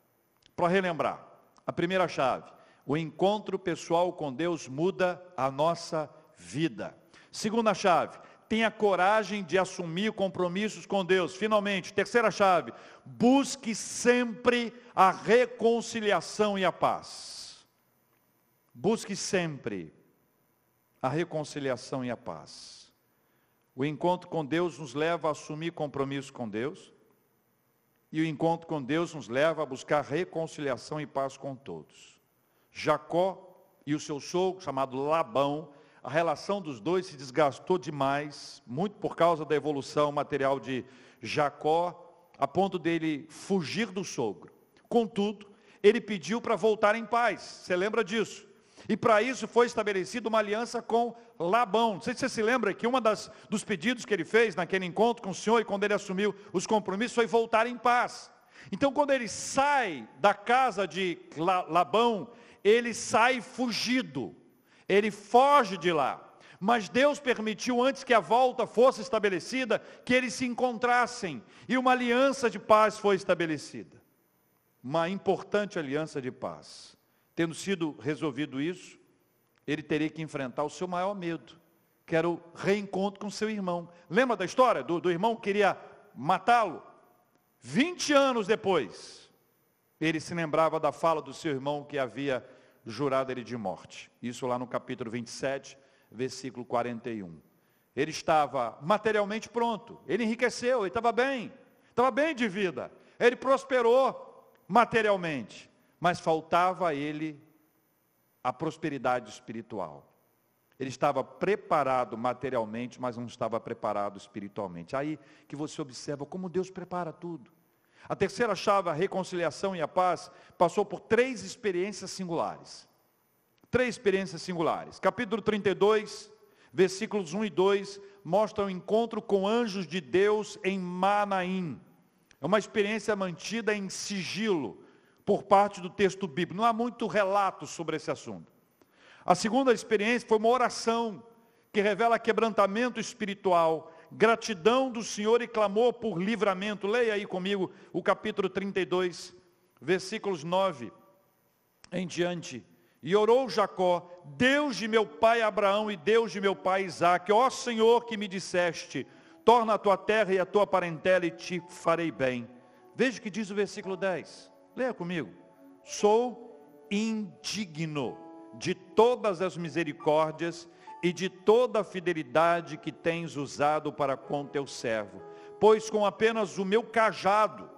Para 0.57 0.69
relembrar, 0.69 1.25
a 1.67 1.73
primeira 1.73 2.07
chave, 2.07 2.51
o 2.87 2.97
encontro 2.97 3.59
pessoal 3.59 4.13
com 4.13 4.33
Deus 4.33 4.69
muda 4.69 5.23
a 5.37 5.51
nossa 5.51 6.09
vida. 6.37 6.97
Segunda 7.33 7.75
chave, 7.75 8.19
tenha 8.49 8.71
coragem 8.71 9.43
de 9.43 9.59
assumir 9.59 10.13
compromissos 10.13 10.87
com 10.87 11.05
Deus. 11.05 11.35
Finalmente, 11.35 11.93
terceira 11.93 12.31
chave, 12.31 12.73
busque 13.05 13.75
sempre 13.75 14.73
a 14.95 15.11
reconciliação 15.11 16.57
e 16.59 16.65
a 16.65 16.71
paz. 16.71 17.67
Busque 18.73 19.17
sempre 19.17 19.93
a 21.03 21.09
reconciliação 21.09 22.05
e 22.05 22.11
a 22.11 22.17
paz. 22.17 22.93
O 23.75 23.85
encontro 23.85 24.29
com 24.29 24.45
Deus 24.45 24.79
nos 24.79 24.95
leva 24.95 25.29
a 25.29 25.33
assumir 25.33 25.73
compromisso 25.73 26.33
com 26.33 26.49
Deus. 26.49 26.94
E 28.15 28.21
o 28.21 28.25
encontro 28.25 28.69
com 28.69 28.81
Deus 28.81 29.13
nos 29.13 29.27
leva 29.27 29.65
a 29.65 29.67
buscar 29.67 30.01
reconciliação 30.05 31.01
e 31.01 31.07
paz 31.07 31.37
com 31.37 31.57
todos. 31.57 32.21
Jacó 32.71 33.53
e 33.85 33.93
o 33.93 33.99
seu 33.99 34.21
sogro, 34.21 34.63
chamado 34.63 35.03
Labão, 35.03 35.71
a 36.01 36.09
relação 36.09 36.61
dos 36.61 36.79
dois 36.79 37.07
se 37.07 37.17
desgastou 37.17 37.77
demais, 37.77 38.63
muito 38.65 38.95
por 38.99 39.17
causa 39.17 39.45
da 39.45 39.57
evolução 39.57 40.13
material 40.13 40.61
de 40.61 40.85
Jacó, 41.21 42.31
a 42.39 42.47
ponto 42.47 42.79
dele 42.79 43.27
fugir 43.29 43.91
do 43.91 44.05
sogro. 44.05 44.55
Contudo, 44.89 45.49
ele 45.83 46.01
pediu 46.01 46.41
para 46.41 46.55
voltar 46.55 46.95
em 46.95 47.05
paz. 47.05 47.43
Você 47.43 47.75
lembra 47.75 48.05
disso? 48.05 48.47
E 48.89 48.97
para 48.97 49.23
isso 49.23 49.49
foi 49.49 49.67
estabelecida 49.67 50.29
uma 50.29 50.39
aliança 50.39 50.83
com 50.83 51.15
Labão. 51.39 51.95
Não 51.95 52.01
sei 52.01 52.15
se 52.15 52.21
você 52.21 52.29
se 52.29 52.43
lembra 52.43 52.75
que 52.75 52.89
das, 53.01 53.31
dos 53.49 53.65
pedidos 53.65 54.05
que 54.05 54.13
ele 54.13 54.25
fez 54.25 54.55
naquele 54.55 54.85
encontro 54.85 55.23
com 55.23 55.31
o 55.31 55.35
Senhor 55.35 55.61
e 55.61 55.65
quando 55.65 55.85
ele 55.85 55.95
assumiu 55.95 56.35
os 56.53 56.67
compromissos 56.67 57.15
foi 57.15 57.27
voltar 57.27 57.67
em 57.67 57.79
paz. 57.79 58.31
Então 58.71 58.93
quando 58.93 59.11
ele 59.11 59.29
sai 59.29 60.09
da 60.19 60.35
casa 60.35 60.87
de 60.87 61.19
Labão, 61.37 62.31
ele 62.63 62.93
sai 62.95 63.41
fugido. 63.41 64.35
Ele 64.89 65.11
foge 65.11 65.79
de 65.79 65.93
lá. 65.93 66.21
Mas 66.61 66.89
Deus 66.89 67.21
permitiu, 67.21 67.83
antes 67.83 68.05
que 68.05 68.15
a 68.15 68.21
volta 68.21 68.67
fosse 68.67 69.03
estabelecida, 69.03 69.81
que 70.05 70.15
eles 70.15 70.33
se 70.35 70.47
encontrassem. 70.47 71.43
E 71.69 71.77
uma 71.77 71.93
aliança 71.93 72.49
de 72.49 72.59
paz 72.59 72.99
foi 72.99 73.17
estabelecida. 73.17 74.01
Uma 74.83 75.09
importante 75.09 75.79
aliança 75.79 76.23
de 76.23 76.31
paz. 76.31 76.97
Tendo 77.35 77.55
sido 77.55 77.97
resolvido 78.01 78.61
isso, 78.61 78.99
ele 79.67 79.83
teria 79.83 80.11
que 80.11 80.23
enfrentar 80.23 80.65
o 80.65 80.71
seu 80.71 80.87
maior 80.87 81.15
medo, 81.15 81.55
que 82.07 82.15
era 82.15 82.29
o 82.29 82.41
reencontro 82.55 83.21
com 83.21 83.31
seu 83.31 83.51
irmão. 83.51 83.89
Lembra 84.09 84.37
da 84.37 84.45
história 84.45 84.83
do, 84.83 85.01
do 85.01 85.11
irmão 85.11 85.35
que 85.35 85.43
queria 85.43 85.79
matá-lo? 86.15 86.83
20 87.61 88.13
anos 88.13 88.47
depois, 88.47 89.31
ele 90.01 90.21
se 90.21 90.35
lembrava 90.35 90.79
da 90.79 90.93
fala 90.93 91.23
do 91.23 91.33
seu 91.33 91.53
irmão 91.53 91.83
que 91.83 91.99
havia 91.99 92.45
jurado 92.85 93.33
ele 93.33 93.43
de 93.43 93.57
morte. 93.57 94.11
Isso 94.23 94.47
lá 94.47 94.59
no 94.59 94.67
capítulo 94.67 95.11
27, 95.11 95.79
versículo 96.11 96.65
41. 96.65 97.41
Ele 97.97 98.11
estava 98.11 98.79
materialmente 98.83 99.49
pronto, 99.49 100.01
ele 100.07 100.25
enriqueceu, 100.25 100.81
ele 100.81 100.89
estava 100.89 101.13
bem, 101.13 101.53
estava 101.89 102.11
bem 102.11 102.35
de 102.35 102.49
vida, 102.49 102.91
ele 103.19 103.37
prosperou 103.37 104.53
materialmente, 104.67 105.71
mas 106.05 106.21
faltava 106.21 106.89
a 106.89 106.95
ele 106.95 107.43
a 108.43 108.53
prosperidade 108.53 109.31
espiritual. 109.31 110.07
Ele 110.79 110.91
estava 110.91 111.25
preparado 111.25 112.15
materialmente, 112.19 113.01
mas 113.01 113.17
não 113.17 113.25
estava 113.25 113.59
preparado 113.59 114.19
espiritualmente. 114.19 114.95
Aí 114.95 115.19
que 115.49 115.57
você 115.57 115.81
observa 115.81 116.27
como 116.27 116.51
Deus 116.51 116.71
prepara 116.71 117.11
tudo. 117.11 117.51
A 118.07 118.15
terceira 118.15 118.55
chave, 118.55 118.91
a 118.91 118.93
reconciliação 118.93 119.75
e 119.75 119.81
a 119.81 119.89
paz, 119.89 120.31
passou 120.59 120.85
por 120.85 121.01
três 121.01 121.43
experiências 121.43 122.11
singulares. 122.11 122.87
Três 123.71 123.95
experiências 123.95 124.43
singulares. 124.43 125.01
Capítulo 125.01 125.41
32, 125.41 126.31
versículos 126.71 127.33
1 127.33 127.47
e 127.47 127.49
2, 127.49 127.99
mostra 128.23 128.67
o 128.67 128.69
encontro 128.69 129.23
com 129.23 129.49
anjos 129.49 129.87
de 129.87 130.03
Deus 130.03 130.59
em 130.63 130.79
Manaim. 130.79 131.81
É 132.43 132.45
uma 132.45 132.59
experiência 132.59 133.17
mantida 133.17 133.75
em 133.75 133.89
sigilo 133.89 134.84
por 135.25 135.43
parte 135.43 135.81
do 135.81 135.91
texto 135.91 136.27
bíblico. 136.27 136.55
Não 136.55 136.65
há 136.65 136.73
muito 136.73 137.07
relato 137.07 137.67
sobre 137.67 137.97
esse 137.97 138.11
assunto. 138.11 138.53
A 139.25 139.35
segunda 139.35 139.73
experiência 139.73 140.29
foi 140.29 140.39
uma 140.39 140.49
oração 140.49 141.23
que 141.73 141.81
revela 141.81 142.19
quebrantamento 142.19 143.01
espiritual 143.01 143.91
gratidão 144.13 144.91
do 144.91 145.03
Senhor 145.03 145.43
e 145.43 145.49
clamou 145.49 145.93
por 145.93 146.21
livramento. 146.21 146.87
Leia 146.87 147.15
aí 147.15 147.27
comigo 147.27 147.71
o 147.93 148.03
capítulo 148.03 148.49
32, 148.49 149.35
versículos 149.81 150.45
9 150.45 150.93
em 151.93 152.07
diante. 152.07 152.65
E 153.03 153.15
orou 153.15 153.49
Jacó, 153.49 154.09
Deus 154.37 154.77
de 154.77 154.89
meu 154.89 155.05
pai 155.07 155.43
Abraão 155.43 155.91
e 155.91 155.97
Deus 155.97 156.33
de 156.33 156.41
meu 156.41 156.57
pai 156.57 156.85
Isaque, 156.85 157.33
ó 157.33 157.51
Senhor 157.51 158.07
que 158.07 158.17
me 158.17 158.27
disseste, 158.27 159.07
torna 159.45 159.75
a 159.75 159.79
tua 159.79 159.97
terra 159.97 160.33
e 160.33 160.39
a 160.39 160.47
tua 160.47 160.67
parentela 160.67 161.27
e 161.27 161.31
te 161.31 161.63
farei 161.69 162.11
bem. 162.11 162.49
Veja 162.97 163.19
o 163.19 163.23
que 163.23 163.31
diz 163.31 163.51
o 163.51 163.55
versículo 163.55 163.97
10. 163.97 164.54
Leia 164.77 164.93
comigo. 164.93 165.31
Sou 165.85 166.87
indigno 166.91 168.19
de 168.55 168.75
todas 168.75 169.41
as 169.41 169.57
misericórdias 169.57 170.69
e 171.03 171.13
de 171.13 171.29
toda 171.29 171.81
a 171.81 171.85
fidelidade 171.85 172.77
que 172.77 172.91
tens 172.91 173.37
usado 173.37 173.93
para 173.93 174.17
com 174.17 174.47
teu 174.47 174.67
servo. 174.67 175.23
Pois 175.61 175.91
com 175.91 176.05
apenas 176.05 176.59
o 176.59 176.65
meu 176.65 176.83
cajado 176.83 177.71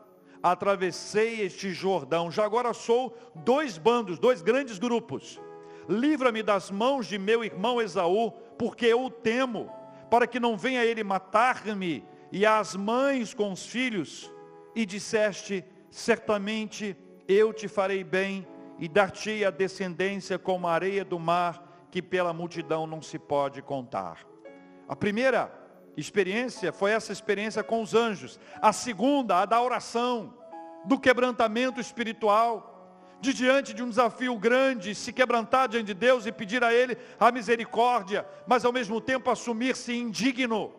atravessei 0.43 1.41
este 1.41 1.71
Jordão. 1.73 2.31
Já 2.31 2.45
agora 2.45 2.73
sou 2.73 3.17
dois 3.35 3.77
bandos, 3.77 4.19
dois 4.19 4.43
grandes 4.43 4.79
grupos. 4.79 5.41
Livra-me 5.89 6.43
das 6.43 6.71
mãos 6.71 7.07
de 7.07 7.19
meu 7.19 7.45
irmão 7.45 7.81
Esaú, 7.81 8.31
porque 8.59 8.87
eu 8.87 9.05
o 9.05 9.11
temo, 9.11 9.71
para 10.11 10.27
que 10.27 10.41
não 10.41 10.57
venha 10.57 10.85
ele 10.85 11.05
matar-me 11.05 12.05
e 12.33 12.47
as 12.47 12.75
mães 12.75 13.35
com 13.35 13.53
os 13.53 13.67
filhos. 13.67 14.33
E 14.75 14.85
disseste: 14.87 15.65
certamente 15.97 16.95
eu 17.27 17.55
te 17.55 17.67
farei 17.69 18.05
bem 18.05 18.47
e 18.79 18.87
dar-te 18.87 19.43
a 19.47 19.51
descendência 19.51 20.39
como 20.39 20.69
a 20.69 20.73
areia 20.73 21.03
do 21.03 21.19
mar 21.19 21.87
que 21.91 22.03
pela 22.03 22.35
multidão 22.35 22.87
não 22.87 23.01
se 23.01 23.19
pode 23.19 23.63
contar. 23.63 24.19
A 24.87 24.95
primeira 24.95 25.51
experiência 25.97 26.71
foi 26.71 26.91
essa 26.91 27.13
experiência 27.13 27.65
com 27.65 27.81
os 27.81 27.95
anjos. 27.95 28.39
A 28.61 28.75
segunda, 28.75 29.41
a 29.41 29.47
da 29.47 29.63
oração, 29.63 30.35
do 30.85 31.01
quebrantamento 31.01 31.81
espiritual, 31.81 33.17
de 33.19 33.33
diante 33.33 33.73
de 33.73 33.83
um 33.83 33.89
desafio 33.89 34.39
grande, 34.39 34.95
se 34.95 35.15
quebrantar 35.15 35.67
diante 35.67 35.87
de 35.87 35.95
Deus 35.95 36.27
e 36.27 36.31
pedir 36.31 36.63
a 36.63 36.75
Ele 36.75 36.99
a 37.19 37.33
misericórdia, 37.33 38.27
mas 38.47 38.67
ao 38.67 38.73
mesmo 38.73 39.01
tempo 39.01 39.31
assumir-se 39.31 39.97
indigno 39.97 40.75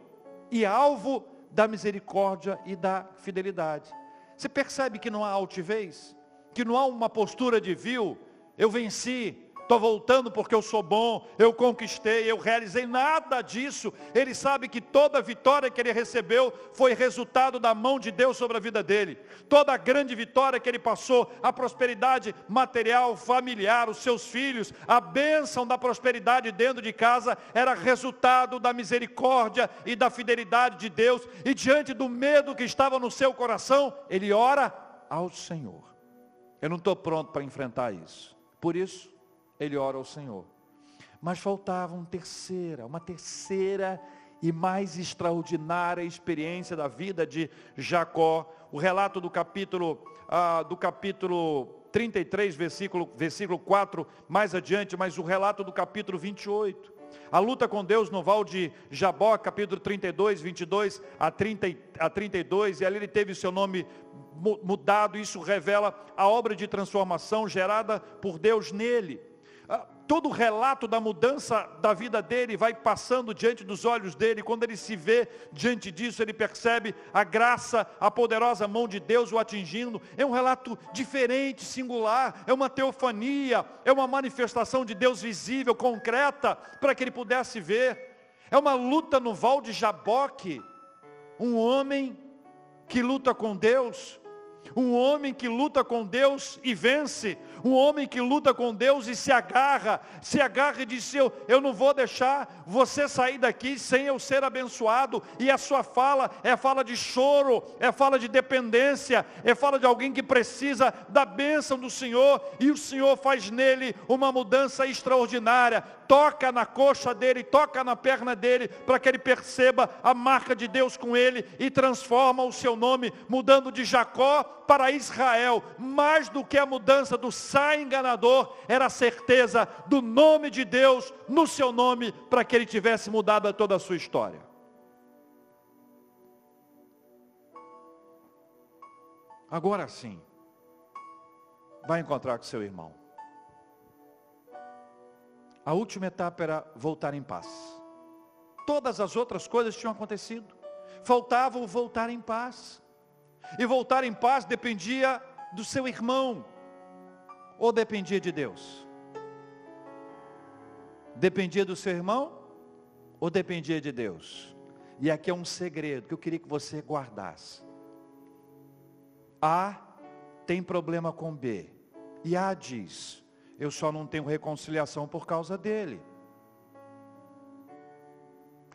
e 0.52 0.64
alvo 0.64 1.26
da 1.50 1.68
misericórdia 1.68 2.60
e 2.68 2.76
da 2.76 3.08
fidelidade. 3.16 3.90
Você 4.38 4.48
percebe 4.48 5.00
que 5.00 5.10
não 5.10 5.26
há 5.26 5.30
altivez? 5.30 6.16
Que 6.54 6.64
não 6.64 6.78
há 6.78 6.86
uma 6.86 7.10
postura 7.10 7.60
de 7.60 7.74
vil, 7.74 8.18
eu 8.56 8.70
venci, 8.70 9.36
estou 9.68 9.80
voltando 9.80 10.32
porque 10.32 10.56
eu 10.56 10.62
sou 10.62 10.82
bom, 10.82 11.28
eu 11.38 11.54
conquistei, 11.54 12.32
eu 12.32 12.38
realizei 12.38 12.88
nada 12.88 13.42
disso. 13.42 13.94
Ele 14.16 14.34
sabe 14.34 14.70
que 14.70 14.80
toda 14.80 15.22
vitória 15.22 15.70
que 15.70 15.80
ele 15.80 15.92
recebeu 15.92 16.54
foi 16.74 16.94
resultado 16.94 17.60
da 17.60 17.76
mão 17.76 18.00
de 18.00 18.10
Deus 18.10 18.38
sobre 18.38 18.56
a 18.56 18.62
vida 18.62 18.82
dele. 18.82 19.16
Toda 19.50 19.74
a 19.74 19.78
grande 19.78 20.16
vitória 20.16 20.60
que 20.60 20.70
ele 20.70 20.80
passou, 20.80 21.30
a 21.44 21.52
prosperidade 21.52 22.34
material, 22.48 23.18
familiar, 23.18 23.90
os 23.90 23.98
seus 23.98 24.26
filhos, 24.26 24.74
a 24.88 25.02
bênção 25.02 25.68
da 25.68 25.78
prosperidade 25.78 26.52
dentro 26.52 26.82
de 26.82 26.94
casa, 26.94 27.38
era 27.54 27.74
resultado 27.74 28.60
da 28.60 28.72
misericórdia 28.72 29.70
e 29.86 29.96
da 29.96 30.10
fidelidade 30.10 30.78
de 30.78 30.90
Deus. 30.90 31.28
E 31.44 31.54
diante 31.54 31.94
do 31.94 32.08
medo 32.08 32.56
que 32.56 32.64
estava 32.64 32.98
no 32.98 33.12
seu 33.12 33.34
coração, 33.34 33.94
ele 34.10 34.32
ora 34.32 34.74
ao 35.10 35.30
Senhor. 35.30 35.94
Eu 36.62 36.70
não 36.70 36.78
estou 36.78 36.96
pronto 36.96 37.34
para 37.34 37.44
enfrentar 37.44 37.94
isso. 37.94 38.36
Por 38.60 38.76
isso, 38.76 39.17
ele 39.60 39.78
ora 39.78 39.98
ao 39.98 40.06
Senhor. 40.06 40.46
Mas 41.22 41.40
faltava 41.40 41.96
uma 41.96 42.06
terceira, 42.06 42.86
uma 42.86 43.00
terceira 43.00 44.00
e 44.42 44.52
mais 44.52 44.98
extraordinária 44.98 46.04
experiência 46.04 46.76
da 46.76 46.88
vida 46.88 47.26
de 47.26 47.50
Jacó. 47.76 48.52
O 48.72 48.78
relato 48.78 49.20
do 49.20 49.30
capítulo, 49.30 50.00
ah, 50.28 50.64
do 50.64 50.78
capítulo 50.78 51.66
33, 51.92 52.56
versículo, 52.56 53.10
versículo 53.16 53.58
4, 53.58 54.06
mais 54.28 54.54
adiante, 54.54 54.96
mas 54.96 55.18
o 55.18 55.24
relato 55.24 55.64
do 55.64 55.72
capítulo 55.72 56.18
28. 56.18 56.94
A 57.32 57.40
luta 57.40 57.68
com 57.68 57.84
Deus 57.84 58.10
no 58.10 58.22
Val 58.22 58.44
de 58.44 58.72
Jabó, 58.92 59.38
capítulo 59.38 59.80
32, 59.80 60.42
22 60.42 61.02
a, 61.20 61.32
30, 61.32 61.76
a 62.00 62.10
32, 62.10 62.82
e 62.82 62.86
ali 62.86 62.98
ele 62.98 63.08
teve 63.08 63.32
o 63.32 63.36
seu 63.36 63.52
nome 63.52 63.88
mudado, 64.64 65.18
isso 65.18 65.42
revela 65.42 66.06
a 66.16 66.28
obra 66.28 66.56
de 66.56 66.68
transformação 66.68 67.48
gerada 67.48 68.00
por 68.00 68.38
Deus 68.38 68.72
nele. 68.72 69.20
Todo 70.08 70.30
o 70.30 70.32
relato 70.32 70.88
da 70.88 71.02
mudança 71.02 71.68
da 71.82 71.94
vida 71.94 72.22
dele 72.22 72.56
vai 72.56 72.74
passando 72.74 73.34
diante 73.34 73.66
dos 73.66 73.84
olhos 73.84 74.16
dele. 74.16 74.42
Quando 74.42 74.64
ele 74.64 74.78
se 74.78 74.96
vê 74.96 75.28
diante 75.52 75.92
disso, 75.92 76.22
ele 76.22 76.32
percebe 76.32 76.96
a 77.14 77.26
graça, 77.26 77.86
a 78.00 78.10
poderosa 78.10 78.68
mão 78.68 78.88
de 78.88 79.02
Deus 79.02 79.34
o 79.34 79.38
atingindo. 79.38 80.02
É 80.16 80.26
um 80.26 80.32
relato 80.32 80.80
diferente, 80.94 81.66
singular, 81.66 82.44
é 82.48 82.54
uma 82.54 82.70
teofania, 82.70 83.66
é 83.84 83.92
uma 83.92 84.08
manifestação 84.08 84.86
de 84.86 84.96
Deus 84.96 85.22
visível, 85.22 85.76
concreta, 85.76 86.56
para 86.56 86.96
que 86.96 87.04
ele 87.04 87.12
pudesse 87.12 87.60
ver. 87.60 88.16
É 88.50 88.58
uma 88.58 88.76
luta 88.76 89.20
no 89.20 89.34
val 89.34 89.60
de 89.60 89.74
Jaboque. 89.74 90.64
Um 91.38 91.58
homem 91.58 92.18
que 92.88 93.02
luta 93.02 93.36
com 93.36 93.56
Deus, 93.56 94.20
um 94.76 94.96
homem 94.96 95.34
que 95.34 95.48
luta 95.48 95.84
com 95.84 96.06
Deus 96.06 96.60
e 96.64 96.74
vence. 96.74 97.38
Um 97.64 97.74
homem 97.74 98.08
que 98.08 98.22
luta 98.22 98.54
com 98.54 98.74
Deus 98.74 99.08
e 99.08 99.16
se 99.16 99.32
agarra, 99.32 100.00
se 100.22 100.40
agarra 100.40 100.82
e 100.82 100.86
diz: 100.86 101.14
eu, 101.14 101.32
eu 101.48 101.60
não 101.60 101.74
vou 101.74 101.94
deixar 101.94 102.64
você 102.66 103.08
sair 103.08 103.38
daqui 103.38 103.80
sem 103.80 104.06
eu 104.06 104.20
ser 104.20 104.44
abençoado. 104.44 105.22
E 105.40 105.50
a 105.50 105.58
sua 105.58 105.84
fala 105.84 106.30
é 106.44 106.56
fala 106.56 106.84
de 106.84 106.96
choro, 106.96 107.64
é 107.80 107.92
fala 107.92 108.20
de 108.20 108.28
dependência, 108.28 109.26
é 109.44 109.56
fala 109.56 109.80
de 109.80 109.86
alguém 109.86 110.12
que 110.12 110.24
precisa 110.24 110.94
da 111.10 111.26
bênção 111.26 111.78
do 111.78 111.90
Senhor. 111.90 112.42
E 112.60 112.70
o 112.72 112.78
Senhor 112.78 113.18
faz 113.18 113.50
nele 113.50 113.96
uma 114.08 114.32
mudança 114.32 114.86
extraordinária. 114.86 115.84
Toca 116.08 116.52
na 116.52 116.66
coxa 116.66 117.14
dele, 117.14 117.44
toca 117.44 117.84
na 117.84 117.96
perna 117.96 118.36
dele, 118.36 118.68
para 118.68 119.00
que 119.00 119.10
ele 119.10 119.20
perceba 119.20 119.90
a 120.02 120.14
marca 120.14 120.56
de 120.56 120.68
Deus 120.68 120.96
com 120.96 121.16
ele 121.16 121.46
e 121.60 121.70
transforma 121.70 122.44
o 122.44 122.52
seu 122.52 122.76
nome, 122.76 123.14
mudando 123.28 123.72
de 123.72 123.84
Jacó 123.84 124.44
para 124.44 124.92
Israel, 124.92 125.64
mais 125.78 126.30
do 126.30 126.44
que 126.44 126.58
a 126.58 126.66
mudança 126.66 127.18
do 127.18 127.32
sai 127.32 127.82
enganador, 127.82 128.56
era 128.68 128.86
a 128.86 128.90
certeza 128.90 129.68
do 129.88 130.02
nome 130.02 130.50
de 130.50 130.66
Deus 130.66 131.14
no 131.28 131.48
seu 131.48 131.72
nome, 131.72 132.12
para 132.30 132.44
que 132.44 132.56
ele 132.56 132.66
tivesse 132.66 133.10
mudado 133.10 133.52
toda 133.54 133.76
a 133.76 133.80
sua 133.80 133.96
história. 133.96 134.48
Agora 139.50 139.88
sim, 139.88 140.22
vai 141.88 142.02
encontrar 142.02 142.38
com 142.38 142.44
seu 142.44 142.62
irmão. 142.62 143.07
A 145.68 145.74
última 145.74 146.06
etapa 146.06 146.44
era 146.44 146.72
voltar 146.78 147.14
em 147.14 147.22
paz. 147.22 147.46
Todas 148.66 149.02
as 149.02 149.18
outras 149.18 149.50
coisas 149.50 149.76
tinham 149.76 149.92
acontecido. 149.92 150.56
Faltava 151.04 151.58
o 151.58 151.68
voltar 151.68 152.10
em 152.10 152.22
paz. 152.22 152.82
E 153.60 153.66
voltar 153.66 154.06
em 154.06 154.14
paz 154.14 154.46
dependia 154.46 155.22
do 155.52 155.66
seu 155.66 155.86
irmão, 155.86 156.46
ou 157.60 157.74
dependia 157.74 158.18
de 158.18 158.32
Deus? 158.32 158.88
Dependia 161.18 161.66
do 161.66 161.76
seu 161.76 161.92
irmão 161.92 162.40
ou 163.20 163.30
dependia 163.30 163.82
de 163.82 163.92
Deus? 163.92 164.56
E 165.02 165.12
aqui 165.12 165.30
é 165.30 165.34
um 165.34 165.44
segredo 165.44 166.08
que 166.08 166.14
eu 166.14 166.18
queria 166.18 166.40
que 166.40 166.48
você 166.48 166.80
guardasse. 166.80 167.62
A 169.42 169.82
tem 170.46 170.64
problema 170.64 171.12
com 171.12 171.36
B. 171.36 171.70
E 172.24 172.38
A 172.38 172.54
diz: 172.54 173.22
Eu 173.60 173.72
só 173.72 173.92
não 173.92 174.06
tenho 174.06 174.26
reconciliação 174.26 175.08
por 175.08 175.26
causa 175.26 175.58
dele. 175.58 176.02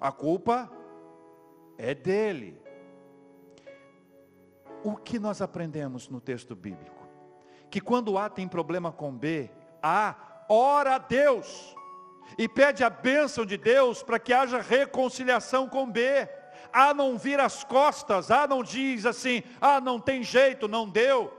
A 0.01 0.11
culpa 0.11 0.71
é 1.79 1.95
dele. 1.95 2.61
O 4.83 4.97
que 4.97 5.18
nós 5.18 5.40
aprendemos 5.40 6.09
no 6.09 6.21
texto 6.21 6.57
bíblico? 6.57 7.07
Que 7.71 7.81
quando 7.81 8.18
A 8.18 8.29
tem 8.29 8.49
problema 8.49 8.90
com 8.90 9.16
B, 9.16 9.49
A 9.81 10.45
ora 10.49 10.97
a 10.97 10.99
Deus 10.99 11.77
e 12.37 12.49
pede 12.49 12.83
a 12.83 12.90
bênção 12.90 13.47
de 13.47 13.57
Deus 13.57 14.03
para 14.03 14.18
que 14.18 14.33
haja 14.33 14.61
reconciliação 14.61 15.68
com 15.68 15.88
B. 15.88 16.29
A 16.73 16.92
não 16.92 17.16
vira 17.16 17.45
as 17.45 17.62
costas, 17.62 18.31
A 18.31 18.47
não 18.47 18.62
diz 18.62 19.07
assim, 19.07 19.42
ah, 19.61 19.81
não 19.81 20.01
tem 20.01 20.23
jeito, 20.23 20.66
não 20.66 20.88
deu, 20.88 21.33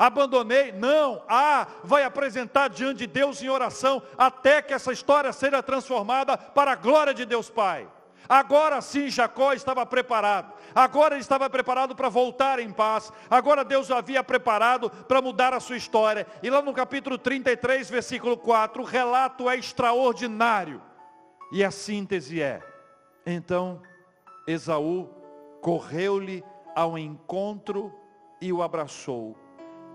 abandonei. 0.00 0.72
Não, 0.72 1.22
A 1.28 1.66
vai 1.84 2.04
apresentar 2.04 2.70
diante 2.70 3.00
de 3.00 3.06
Deus 3.06 3.42
em 3.42 3.50
oração 3.50 4.02
até 4.16 4.62
que 4.62 4.72
essa 4.72 4.90
história 4.90 5.30
seja 5.30 5.62
transformada 5.62 6.38
para 6.38 6.72
a 6.72 6.74
glória 6.74 7.12
de 7.12 7.26
Deus 7.26 7.50
Pai. 7.50 7.86
Agora 8.26 8.80
sim 8.80 9.10
Jacó 9.10 9.52
estava 9.52 9.84
preparado. 9.84 10.54
Agora 10.74 11.14
ele 11.14 11.20
estava 11.20 11.50
preparado 11.50 11.94
para 11.94 12.08
voltar 12.08 12.58
em 12.60 12.72
paz. 12.72 13.12
Agora 13.28 13.62
Deus 13.62 13.90
o 13.90 13.94
havia 13.94 14.24
preparado 14.24 14.88
para 14.88 15.20
mudar 15.20 15.52
a 15.52 15.60
sua 15.60 15.76
história. 15.76 16.26
E 16.42 16.48
lá 16.48 16.62
no 16.62 16.72
capítulo 16.72 17.18
33, 17.18 17.90
versículo 17.90 18.38
4, 18.38 18.82
o 18.82 18.86
relato 18.86 19.50
é 19.50 19.56
extraordinário. 19.56 20.80
E 21.52 21.62
a 21.62 21.70
síntese 21.70 22.40
é: 22.40 22.62
Então 23.26 23.82
Esaú 24.46 25.10
correu-lhe 25.60 26.42
ao 26.74 26.96
encontro 26.96 27.92
e 28.40 28.52
o 28.52 28.62
abraçou. 28.62 29.36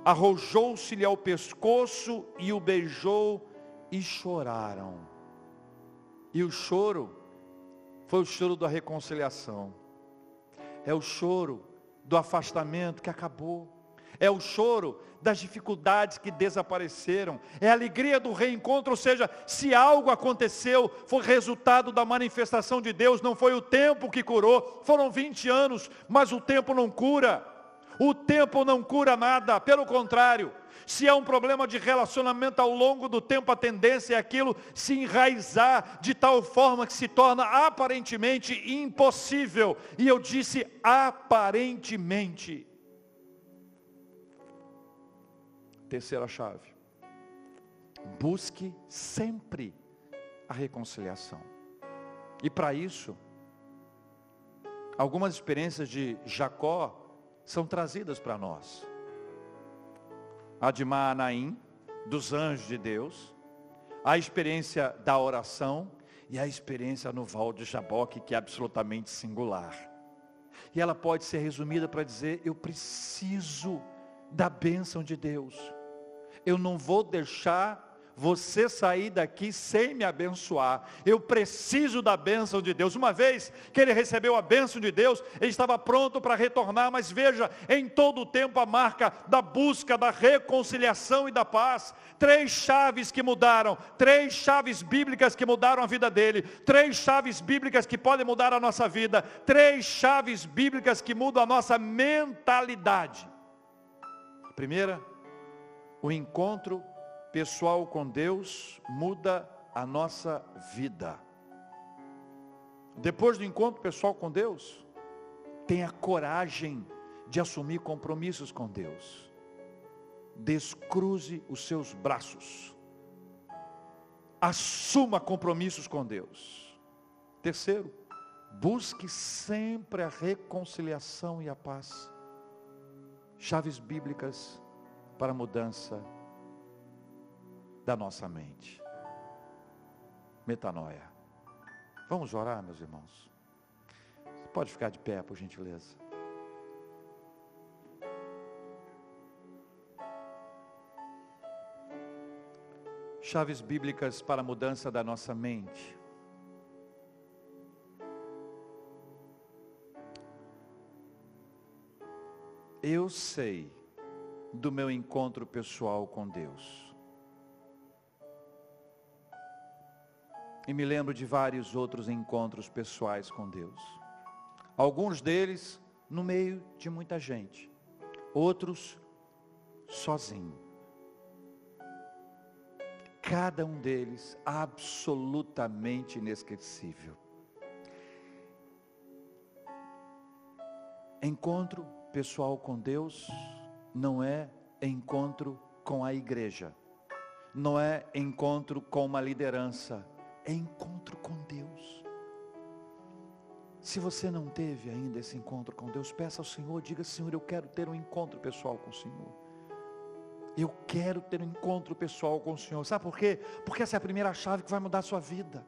Arrojou-se-lhe 0.06 1.04
ao 1.04 1.18
pescoço 1.18 2.24
e 2.38 2.54
o 2.54 2.60
beijou 2.60 3.50
e 3.92 4.02
choraram. 4.02 5.00
E 6.32 6.44
o 6.44 6.52
choro 6.52 7.18
foi 8.08 8.20
o 8.20 8.26
choro 8.26 8.56
da 8.56 8.68
reconciliação. 8.68 9.74
É 10.86 10.94
o 10.94 11.02
choro 11.02 11.66
do 12.04 12.16
afastamento 12.16 13.02
que 13.02 13.10
acabou. 13.10 13.68
É 14.20 14.30
o 14.30 14.40
choro 14.40 15.00
das 15.22 15.40
dificuldades 15.40 16.20
que 16.20 16.30
desapareceram. 16.30 17.40
É 17.60 17.70
a 17.70 17.74
alegria 17.74 18.20
do 18.20 18.32
reencontro, 18.32 18.92
ou 18.92 18.98
seja, 18.98 19.30
se 19.48 19.74
algo 19.74 20.12
aconteceu, 20.12 20.90
foi 21.08 21.24
resultado 21.24 21.92
da 21.92 22.06
manifestação 22.06 22.80
de 22.80 22.94
Deus, 22.94 23.22
não 23.22 23.36
foi 23.36 23.54
o 23.54 23.62
tempo 23.62 24.12
que 24.12 24.22
curou. 24.22 24.82
Foram 24.84 25.10
20 25.10 25.50
anos, 25.50 25.90
mas 26.08 26.32
o 26.32 26.40
tempo 26.40 26.74
não 26.76 26.92
cura. 26.92 27.55
O 28.00 28.14
tempo 28.14 28.66
não 28.66 28.84
cura 28.84 29.16
nada, 29.16 29.60
pelo 29.60 29.86
contrário, 29.86 30.52
se 30.86 31.08
é 31.08 31.14
um 31.14 31.24
problema 31.24 31.68
de 31.68 31.78
relacionamento 31.78 32.62
ao 32.62 32.70
longo 32.70 33.10
do 33.10 33.20
tempo, 33.20 33.52
a 33.52 33.56
tendência 33.56 34.16
é 34.16 34.18
aquilo 34.18 34.56
se 34.74 34.94
enraizar 34.94 36.00
de 36.00 36.14
tal 36.14 36.44
forma 36.44 36.86
que 36.86 36.94
se 36.94 37.08
torna 37.08 37.44
aparentemente 37.44 38.62
impossível. 38.72 39.76
E 39.98 40.08
eu 40.08 40.20
disse 40.20 40.66
aparentemente. 40.84 42.68
Terceira 45.90 46.28
chave. 46.28 46.76
Busque 48.20 48.74
sempre 48.88 49.74
a 50.48 50.54
reconciliação. 50.54 51.42
E 52.44 52.50
para 52.50 52.74
isso, 52.74 53.18
algumas 54.98 55.34
experiências 55.34 55.90
de 55.90 56.16
Jacó 56.26 57.05
são 57.46 57.66
trazidas 57.66 58.20
para 58.20 58.38
nós 58.38 58.86
a 60.60 60.72
de 60.72 60.86
Maanaim, 60.86 61.58
dos 62.08 62.34
anjos 62.34 62.68
de 62.68 62.78
Deus, 62.78 63.36
a 64.04 64.18
experiência 64.18 64.96
da 65.04 65.18
oração 65.18 65.92
e 66.30 66.40
a 66.40 66.48
experiência 66.48 67.12
no 67.12 67.24
Val 67.24 67.54
de 67.54 67.64
Jaboque, 67.64 68.20
que 68.20 68.34
é 68.34 68.38
absolutamente 68.38 69.10
singular. 69.10 69.76
E 70.74 70.82
ela 70.82 70.96
pode 70.96 71.24
ser 71.24 71.40
resumida 71.40 71.88
para 71.88 72.04
dizer: 72.04 72.42
eu 72.44 72.56
preciso 72.56 73.82
da 74.32 74.50
bênção 74.50 75.04
de 75.04 75.16
Deus. 75.16 75.56
Eu 76.46 76.58
não 76.58 76.78
vou 76.78 77.04
deixar 77.04 77.85
você 78.16 78.70
sair 78.70 79.10
daqui 79.10 79.52
sem 79.52 79.94
me 79.94 80.04
abençoar. 80.04 80.84
Eu 81.06 81.20
preciso 81.20 82.02
da 82.02 82.16
bênção 82.16 82.62
de 82.62 82.74
Deus. 82.74 82.96
Uma 82.96 83.12
vez 83.12 83.52
que 83.74 83.82
ele 83.82 83.92
recebeu 83.92 84.36
a 84.36 84.42
bênção 84.42 84.80
de 84.80 84.92
Deus, 84.92 85.22
ele 85.42 85.50
estava 85.50 85.78
pronto 85.78 86.22
para 86.22 86.36
retornar, 86.36 86.92
mas 86.92 87.12
veja, 87.12 87.52
em 87.68 87.90
todo 87.90 88.22
o 88.22 88.26
tempo 88.26 88.60
a 88.60 88.66
marca 88.66 89.12
da 89.28 89.42
busca, 89.42 89.98
da 89.98 90.12
reconciliação 90.12 91.28
e 91.28 91.32
da 91.32 91.44
paz. 91.44 91.94
Três 92.18 92.52
chaves 92.52 93.12
que 93.12 93.22
mudaram, 93.22 93.78
três 93.98 94.34
chaves 94.34 94.82
bíblicas 94.82 95.36
que 95.36 95.46
mudaram 95.46 95.84
a 95.84 95.88
vida 95.88 96.10
dele, 96.10 96.42
três 96.42 96.96
chaves 96.96 97.42
bíblicas 97.42 97.86
que 97.86 97.98
podem 97.98 98.26
mudar 98.26 98.54
a 98.54 98.60
nossa 98.60 98.88
vida, 98.88 99.22
três 99.22 99.84
chaves 99.84 100.46
bíblicas 100.46 101.02
que 101.02 101.14
mudam 101.14 101.44
a 101.44 101.46
nossa 101.46 101.78
mentalidade. 101.78 103.28
A 104.50 104.54
primeira, 104.54 105.02
o 106.02 106.10
encontro 106.10 106.82
pessoal 107.36 107.86
com 107.86 108.08
Deus 108.08 108.82
muda 108.88 109.46
a 109.74 109.86
nossa 109.86 110.42
vida. 110.74 111.20
Depois 112.96 113.38
do 113.38 113.44
encontro 113.44 113.82
pessoal 113.82 114.16
com 114.16 114.32
Deus, 114.32 114.88
tenha 115.68 115.92
coragem 115.92 116.88
de 117.28 117.42
assumir 117.42 117.80
compromissos 117.80 118.54
com 118.54 118.70
Deus. 118.70 119.30
Descruze 120.34 121.44
os 121.50 121.68
seus 121.68 121.94
braços. 121.94 122.74
Assuma 124.40 125.20
compromissos 125.20 125.90
com 125.90 126.06
Deus. 126.06 126.80
Terceiro, 127.42 127.94
busque 128.62 129.10
sempre 129.10 130.04
a 130.04 130.08
reconciliação 130.08 131.42
e 131.42 131.50
a 131.50 131.56
paz. 131.56 132.10
Chaves 133.38 133.78
bíblicas 133.78 134.58
para 135.18 135.34
mudança 135.34 136.02
da 137.86 137.96
nossa 137.96 138.28
mente. 138.28 138.82
Metanoia. 140.46 141.04
Vamos 142.10 142.34
orar, 142.34 142.62
meus 142.64 142.82
irmãos. 142.82 143.30
Você 144.34 144.48
pode 144.48 144.72
ficar 144.72 144.90
de 144.90 145.00
pé, 145.00 145.22
por 145.22 145.38
gentileza. 145.38 145.96
Chaves 153.22 153.62
bíblicas 153.62 154.22
para 154.22 154.42
a 154.42 154.44
mudança 154.44 154.92
da 154.92 155.04
nossa 155.04 155.34
mente. 155.34 155.98
Eu 162.82 163.10
sei 163.10 163.72
do 164.54 164.72
meu 164.72 164.92
encontro 164.92 165.44
pessoal 165.46 166.06
com 166.06 166.28
Deus. 166.30 166.95
E 170.68 170.74
me 170.74 170.84
lembro 170.84 171.14
de 171.14 171.26
vários 171.26 171.76
outros 171.76 172.10
encontros 172.10 172.68
pessoais 172.68 173.30
com 173.30 173.50
Deus. 173.50 173.80
Alguns 174.76 175.22
deles 175.22 175.80
no 176.10 176.24
meio 176.24 176.64
de 176.78 176.90
muita 176.90 177.20
gente, 177.20 177.72
outros 178.34 178.98
sozinho. 179.88 180.58
Cada 183.22 183.66
um 183.66 183.80
deles 183.80 184.38
absolutamente 184.46 186.20
inesquecível. 186.20 187.18
Encontro 191.22 191.86
pessoal 192.12 192.58
com 192.58 192.80
Deus 192.80 193.28
não 193.94 194.22
é 194.22 194.50
encontro 194.82 195.60
com 195.84 196.06
a 196.06 196.14
igreja, 196.14 196.76
não 197.54 197.80
é 197.80 198.06
encontro 198.14 198.80
com 198.80 199.06
uma 199.06 199.22
liderança, 199.22 200.06
é 200.46 200.54
encontro 200.54 201.18
com 201.18 201.34
Deus. 201.44 202.04
Se 203.82 204.00
você 204.00 204.32
não 204.32 204.48
teve 204.48 204.90
ainda 204.90 205.20
esse 205.20 205.38
encontro 205.38 205.76
com 205.76 205.92
Deus, 205.92 206.12
peça 206.12 206.42
ao 206.42 206.46
Senhor, 206.46 206.82
diga, 206.82 207.04
Senhor, 207.04 207.34
eu 207.34 207.40
quero 207.40 207.68
ter 207.68 207.88
um 207.90 207.96
encontro 207.96 208.40
pessoal 208.40 208.78
com 208.78 208.90
o 208.90 208.94
Senhor. 208.94 209.34
Eu 210.58 210.74
quero 210.88 211.22
ter 211.22 211.42
um 211.42 211.46
encontro 211.46 211.94
pessoal 211.94 212.40
com 212.40 212.54
o 212.54 212.58
Senhor. 212.58 212.84
Sabe 212.86 213.04
por 213.04 213.18
quê? 213.18 213.40
Porque 213.66 213.84
essa 213.84 213.96
é 213.96 214.00
a 214.00 214.02
primeira 214.02 214.34
chave 214.34 214.64
que 214.64 214.72
vai 214.72 214.80
mudar 214.80 215.00
a 215.00 215.04
sua 215.04 215.20
vida. 215.20 215.66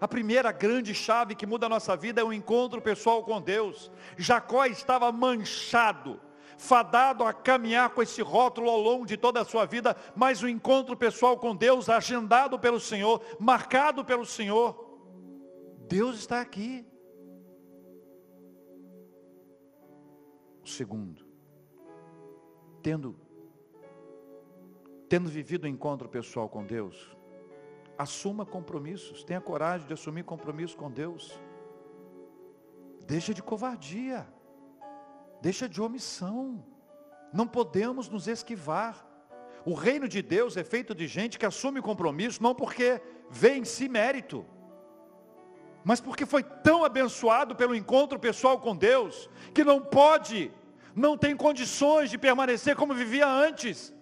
A 0.00 0.06
primeira 0.06 0.52
grande 0.52 0.94
chave 0.94 1.34
que 1.34 1.46
muda 1.46 1.66
a 1.66 1.68
nossa 1.68 1.96
vida 1.96 2.20
é 2.20 2.24
o 2.24 2.32
encontro 2.32 2.80
pessoal 2.80 3.22
com 3.24 3.40
Deus. 3.40 3.90
Jacó 4.16 4.64
estava 4.64 5.10
manchado 5.10 6.20
fadado 6.62 7.24
a 7.24 7.32
caminhar 7.32 7.90
com 7.90 8.00
esse 8.00 8.22
rótulo 8.22 8.70
ao 8.70 8.80
longo 8.80 9.04
de 9.04 9.16
toda 9.16 9.40
a 9.40 9.44
sua 9.44 9.66
vida, 9.66 9.96
mas 10.14 10.42
o 10.42 10.48
encontro 10.48 10.96
pessoal 10.96 11.36
com 11.36 11.56
Deus, 11.56 11.88
agendado 11.88 12.56
pelo 12.58 12.78
Senhor, 12.78 13.20
marcado 13.40 14.04
pelo 14.04 14.24
Senhor, 14.24 14.68
Deus 15.88 16.16
está 16.18 16.40
aqui. 16.40 16.86
O 20.64 20.68
segundo, 20.68 21.26
tendo, 22.80 23.16
tendo 25.08 25.28
vivido 25.28 25.64
o 25.64 25.68
encontro 25.68 26.08
pessoal 26.08 26.48
com 26.48 26.64
Deus, 26.64 27.16
assuma 27.98 28.46
compromissos, 28.46 29.24
tenha 29.24 29.40
coragem 29.40 29.88
de 29.88 29.94
assumir 29.94 30.22
compromissos 30.22 30.76
com 30.76 30.88
Deus. 30.88 31.36
Deixa 33.04 33.34
de 33.34 33.42
covardia. 33.42 34.28
Deixa 35.42 35.68
de 35.68 35.82
omissão. 35.82 36.64
Não 37.32 37.46
podemos 37.46 38.08
nos 38.08 38.28
esquivar. 38.28 39.04
O 39.64 39.74
reino 39.74 40.06
de 40.08 40.22
Deus 40.22 40.56
é 40.56 40.62
feito 40.62 40.94
de 40.94 41.06
gente 41.08 41.38
que 41.38 41.44
assume 41.44 41.82
compromisso, 41.82 42.42
não 42.42 42.54
porque 42.54 43.02
vê 43.28 43.56
em 43.56 43.64
si 43.64 43.88
mérito, 43.88 44.46
mas 45.84 46.00
porque 46.00 46.24
foi 46.24 46.42
tão 46.42 46.84
abençoado 46.84 47.56
pelo 47.56 47.74
encontro 47.74 48.18
pessoal 48.18 48.58
com 48.58 48.76
Deus, 48.76 49.28
que 49.52 49.64
não 49.64 49.80
pode, 49.80 50.50
não 50.94 51.16
tem 51.18 51.36
condições 51.36 52.10
de 52.10 52.18
permanecer 52.18 52.76
como 52.76 52.94
vivia 52.94 53.26
antes. 53.26 53.92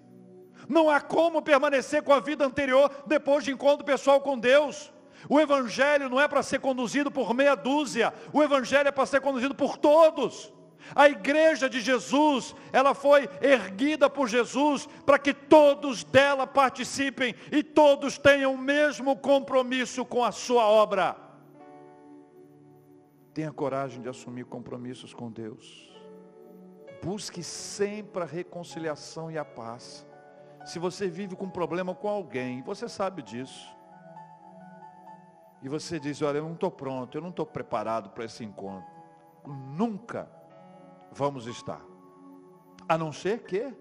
Não 0.68 0.90
há 0.90 1.00
como 1.00 1.42
permanecer 1.42 2.02
com 2.02 2.12
a 2.12 2.20
vida 2.20 2.44
anterior 2.44 2.90
depois 3.06 3.44
de 3.44 3.50
encontro 3.50 3.84
pessoal 3.84 4.20
com 4.20 4.38
Deus. 4.38 4.92
O 5.28 5.40
Evangelho 5.40 6.08
não 6.08 6.20
é 6.20 6.28
para 6.28 6.42
ser 6.42 6.60
conduzido 6.60 7.10
por 7.10 7.32
meia 7.34 7.54
dúzia, 7.54 8.12
o 8.32 8.42
Evangelho 8.42 8.88
é 8.88 8.92
para 8.92 9.06
ser 9.06 9.20
conduzido 9.20 9.54
por 9.54 9.78
todos. 9.78 10.52
A 10.94 11.08
igreja 11.08 11.68
de 11.68 11.80
Jesus, 11.80 12.54
ela 12.72 12.94
foi 12.94 13.28
erguida 13.40 14.08
por 14.08 14.28
Jesus 14.28 14.86
para 15.06 15.18
que 15.18 15.32
todos 15.32 16.04
dela 16.04 16.46
participem 16.46 17.34
e 17.50 17.62
todos 17.62 18.18
tenham 18.18 18.54
o 18.54 18.58
mesmo 18.58 19.16
compromisso 19.16 20.04
com 20.04 20.24
a 20.24 20.32
sua 20.32 20.64
obra. 20.64 21.16
Tenha 23.32 23.52
coragem 23.52 24.02
de 24.02 24.08
assumir 24.08 24.44
compromissos 24.44 25.14
com 25.14 25.30
Deus. 25.30 25.88
Busque 27.02 27.42
sempre 27.42 28.22
a 28.22 28.26
reconciliação 28.26 29.30
e 29.30 29.38
a 29.38 29.44
paz. 29.44 30.06
Se 30.64 30.78
você 30.78 31.08
vive 31.08 31.34
com 31.34 31.48
problema 31.48 31.94
com 31.94 32.08
alguém, 32.08 32.62
você 32.62 32.88
sabe 32.88 33.22
disso. 33.22 33.74
E 35.62 35.68
você 35.68 36.00
diz, 36.00 36.20
olha, 36.22 36.38
eu 36.38 36.44
não 36.44 36.54
estou 36.54 36.70
pronto, 36.70 37.16
eu 37.16 37.22
não 37.22 37.30
estou 37.30 37.46
preparado 37.46 38.10
para 38.10 38.24
esse 38.24 38.44
encontro. 38.44 38.90
Nunca 39.46 40.28
vamos 41.12 41.46
estar. 41.46 41.84
A 42.88 42.98
não 42.98 43.12
ser 43.12 43.40
que 43.44 43.72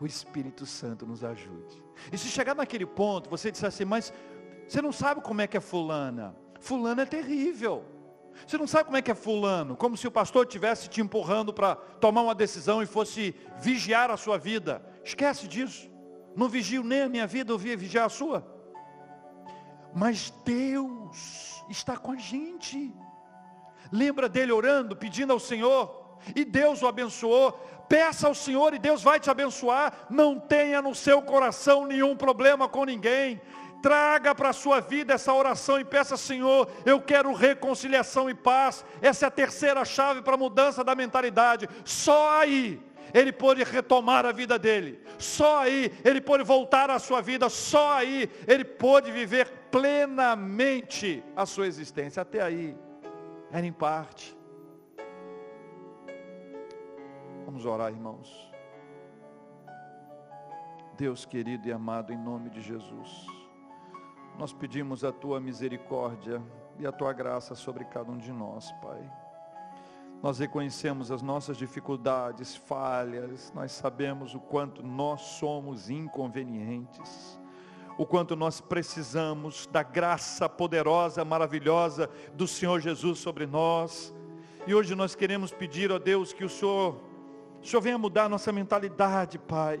o 0.00 0.06
Espírito 0.06 0.66
Santo 0.66 1.06
nos 1.06 1.22
ajude. 1.22 1.82
E 2.12 2.18
se 2.18 2.28
chegar 2.28 2.54
naquele 2.54 2.86
ponto, 2.86 3.30
você 3.30 3.50
disser 3.50 3.68
assim, 3.68 3.84
mas 3.84 4.12
você 4.66 4.80
não 4.80 4.92
sabe 4.92 5.20
como 5.20 5.40
é 5.40 5.46
que 5.46 5.56
é 5.56 5.60
fulana. 5.60 6.34
Fulana 6.60 7.02
é 7.02 7.06
terrível. 7.06 7.84
Você 8.46 8.58
não 8.58 8.66
sabe 8.66 8.86
como 8.86 8.96
é 8.96 9.02
que 9.02 9.10
é 9.10 9.14
fulano, 9.14 9.76
como 9.76 9.96
se 9.96 10.08
o 10.08 10.10
pastor 10.10 10.44
estivesse 10.44 10.88
te 10.88 11.00
empurrando 11.00 11.52
para 11.52 11.76
tomar 11.76 12.22
uma 12.22 12.34
decisão 12.34 12.82
e 12.82 12.86
fosse 12.86 13.34
vigiar 13.60 14.10
a 14.10 14.16
sua 14.16 14.36
vida. 14.36 14.84
Esquece 15.04 15.46
disso. 15.46 15.88
Não 16.34 16.48
vigio 16.48 16.82
nem 16.82 17.02
a 17.02 17.08
minha 17.08 17.26
vida, 17.26 17.52
eu 17.52 17.58
via 17.58 17.76
vigiar 17.76 18.06
a 18.06 18.08
sua. 18.08 18.44
Mas 19.94 20.30
Deus 20.44 21.62
está 21.70 21.96
com 21.96 22.10
a 22.10 22.16
gente. 22.16 22.92
Lembra 23.92 24.28
dele 24.28 24.52
orando, 24.52 24.96
pedindo 24.96 25.32
ao 25.32 25.38
Senhor, 25.38 26.18
e 26.34 26.44
Deus 26.44 26.82
o 26.82 26.86
abençoou. 26.86 27.52
Peça 27.88 28.28
ao 28.28 28.34
Senhor 28.34 28.72
e 28.74 28.78
Deus 28.78 29.02
vai 29.02 29.20
te 29.20 29.30
abençoar. 29.30 30.06
Não 30.08 30.38
tenha 30.38 30.80
no 30.80 30.94
seu 30.94 31.20
coração 31.20 31.86
nenhum 31.86 32.16
problema 32.16 32.68
com 32.68 32.84
ninguém. 32.84 33.40
Traga 33.82 34.34
para 34.34 34.48
a 34.48 34.54
sua 34.54 34.80
vida 34.80 35.12
essa 35.12 35.34
oração 35.34 35.78
e 35.78 35.84
peça, 35.84 36.16
Senhor, 36.16 36.70
eu 36.86 36.98
quero 37.02 37.34
reconciliação 37.34 38.30
e 38.30 38.34
paz. 38.34 38.82
Essa 39.02 39.26
é 39.26 39.28
a 39.28 39.30
terceira 39.30 39.84
chave 39.84 40.22
para 40.22 40.34
a 40.34 40.38
mudança 40.38 40.82
da 40.82 40.94
mentalidade. 40.94 41.68
Só 41.84 42.40
aí 42.40 42.80
ele 43.12 43.30
pode 43.30 43.62
retomar 43.62 44.24
a 44.24 44.32
vida 44.32 44.58
dele. 44.58 45.00
Só 45.18 45.58
aí 45.58 45.92
ele 46.02 46.22
pode 46.22 46.42
voltar 46.42 46.90
à 46.90 46.98
sua 46.98 47.20
vida. 47.20 47.50
Só 47.50 47.92
aí 47.92 48.30
ele 48.48 48.64
pode 48.64 49.12
viver 49.12 49.52
plenamente 49.70 51.22
a 51.36 51.44
sua 51.44 51.66
existência. 51.66 52.22
Até 52.22 52.40
aí 52.40 52.74
era 53.50 53.66
em 53.66 53.72
parte. 53.72 54.36
Vamos 57.44 57.66
orar, 57.66 57.92
irmãos. 57.92 58.52
Deus 60.96 61.24
querido 61.24 61.68
e 61.68 61.72
amado, 61.72 62.12
em 62.12 62.16
nome 62.16 62.50
de 62.50 62.60
Jesus, 62.60 63.26
nós 64.38 64.52
pedimos 64.52 65.04
a 65.04 65.10
tua 65.10 65.40
misericórdia 65.40 66.40
e 66.78 66.86
a 66.86 66.92
tua 66.92 67.12
graça 67.12 67.54
sobre 67.54 67.84
cada 67.84 68.10
um 68.10 68.16
de 68.16 68.32
nós, 68.32 68.70
Pai. 68.80 69.10
Nós 70.22 70.38
reconhecemos 70.38 71.10
as 71.10 71.20
nossas 71.20 71.56
dificuldades, 71.56 72.56
falhas, 72.56 73.52
nós 73.54 73.72
sabemos 73.72 74.34
o 74.34 74.40
quanto 74.40 74.82
nós 74.82 75.20
somos 75.20 75.90
inconvenientes, 75.90 77.38
o 77.96 78.04
quanto 78.04 78.34
nós 78.34 78.60
precisamos 78.60 79.66
da 79.66 79.82
graça 79.82 80.48
poderosa, 80.48 81.24
maravilhosa 81.24 82.10
do 82.34 82.46
Senhor 82.46 82.80
Jesus 82.80 83.18
sobre 83.18 83.46
nós. 83.46 84.14
E 84.66 84.74
hoje 84.74 84.94
nós 84.94 85.14
queremos 85.14 85.52
pedir 85.52 85.92
a 85.92 85.98
Deus 85.98 86.32
que 86.32 86.44
o 86.44 86.48
Senhor, 86.48 87.00
o 87.62 87.66
Senhor 87.66 87.82
venha 87.82 87.98
mudar 87.98 88.28
nossa 88.28 88.50
mentalidade, 88.50 89.38
Pai. 89.38 89.80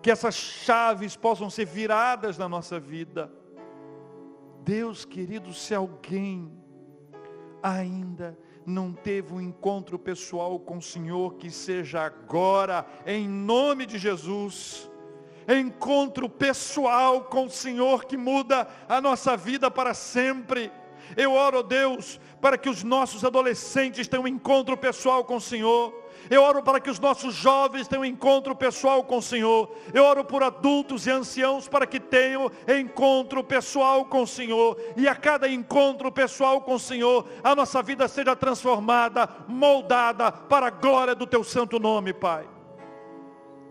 Que 0.00 0.10
essas 0.10 0.34
chaves 0.34 1.16
possam 1.16 1.48
ser 1.48 1.66
viradas 1.66 2.36
na 2.36 2.48
nossa 2.48 2.80
vida. 2.80 3.30
Deus 4.64 5.04
querido, 5.04 5.52
se 5.52 5.74
alguém 5.74 6.50
ainda 7.62 8.36
não 8.66 8.92
teve 8.92 9.32
um 9.32 9.40
encontro 9.40 9.98
pessoal 9.98 10.58
com 10.58 10.78
o 10.78 10.82
Senhor, 10.82 11.34
que 11.34 11.50
seja 11.50 12.02
agora, 12.02 12.86
em 13.06 13.28
nome 13.28 13.86
de 13.86 13.98
Jesus. 13.98 14.90
Encontro 15.48 16.28
pessoal 16.28 17.22
com 17.22 17.46
o 17.46 17.50
Senhor 17.50 18.04
que 18.04 18.16
muda 18.16 18.68
a 18.88 19.00
nossa 19.00 19.36
vida 19.36 19.70
para 19.70 19.94
sempre. 19.94 20.70
Eu 21.16 21.32
oro, 21.32 21.62
Deus, 21.62 22.20
para 22.40 22.56
que 22.56 22.68
os 22.68 22.82
nossos 22.82 23.24
adolescentes 23.24 24.08
tenham 24.08 24.24
um 24.24 24.28
encontro 24.28 24.76
pessoal 24.76 25.24
com 25.24 25.36
o 25.36 25.40
Senhor 25.40 26.02
eu 26.30 26.42
oro 26.42 26.62
para 26.62 26.80
que 26.80 26.90
os 26.90 26.98
nossos 26.98 27.34
jovens 27.34 27.88
tenham 27.88 28.02
um 28.02 28.06
encontro 28.06 28.54
pessoal 28.54 29.02
com 29.04 29.18
o 29.18 29.22
Senhor. 29.22 29.74
Eu 29.92 30.04
oro 30.04 30.24
por 30.24 30.42
adultos 30.42 31.06
e 31.06 31.10
anciãos 31.10 31.68
para 31.68 31.86
que 31.86 31.98
tenham 31.98 32.50
encontro 32.68 33.42
pessoal 33.42 34.04
com 34.04 34.22
o 34.22 34.26
Senhor. 34.26 34.78
E 34.96 35.08
a 35.08 35.14
cada 35.14 35.48
encontro 35.48 36.10
pessoal 36.12 36.60
com 36.60 36.74
o 36.74 36.80
Senhor, 36.80 37.26
a 37.42 37.54
nossa 37.54 37.82
vida 37.82 38.06
seja 38.08 38.36
transformada, 38.36 39.28
moldada 39.48 40.30
para 40.30 40.66
a 40.66 40.70
glória 40.70 41.14
do 41.14 41.26
teu 41.26 41.42
santo 41.42 41.78
nome, 41.78 42.12
Pai. 42.12 42.48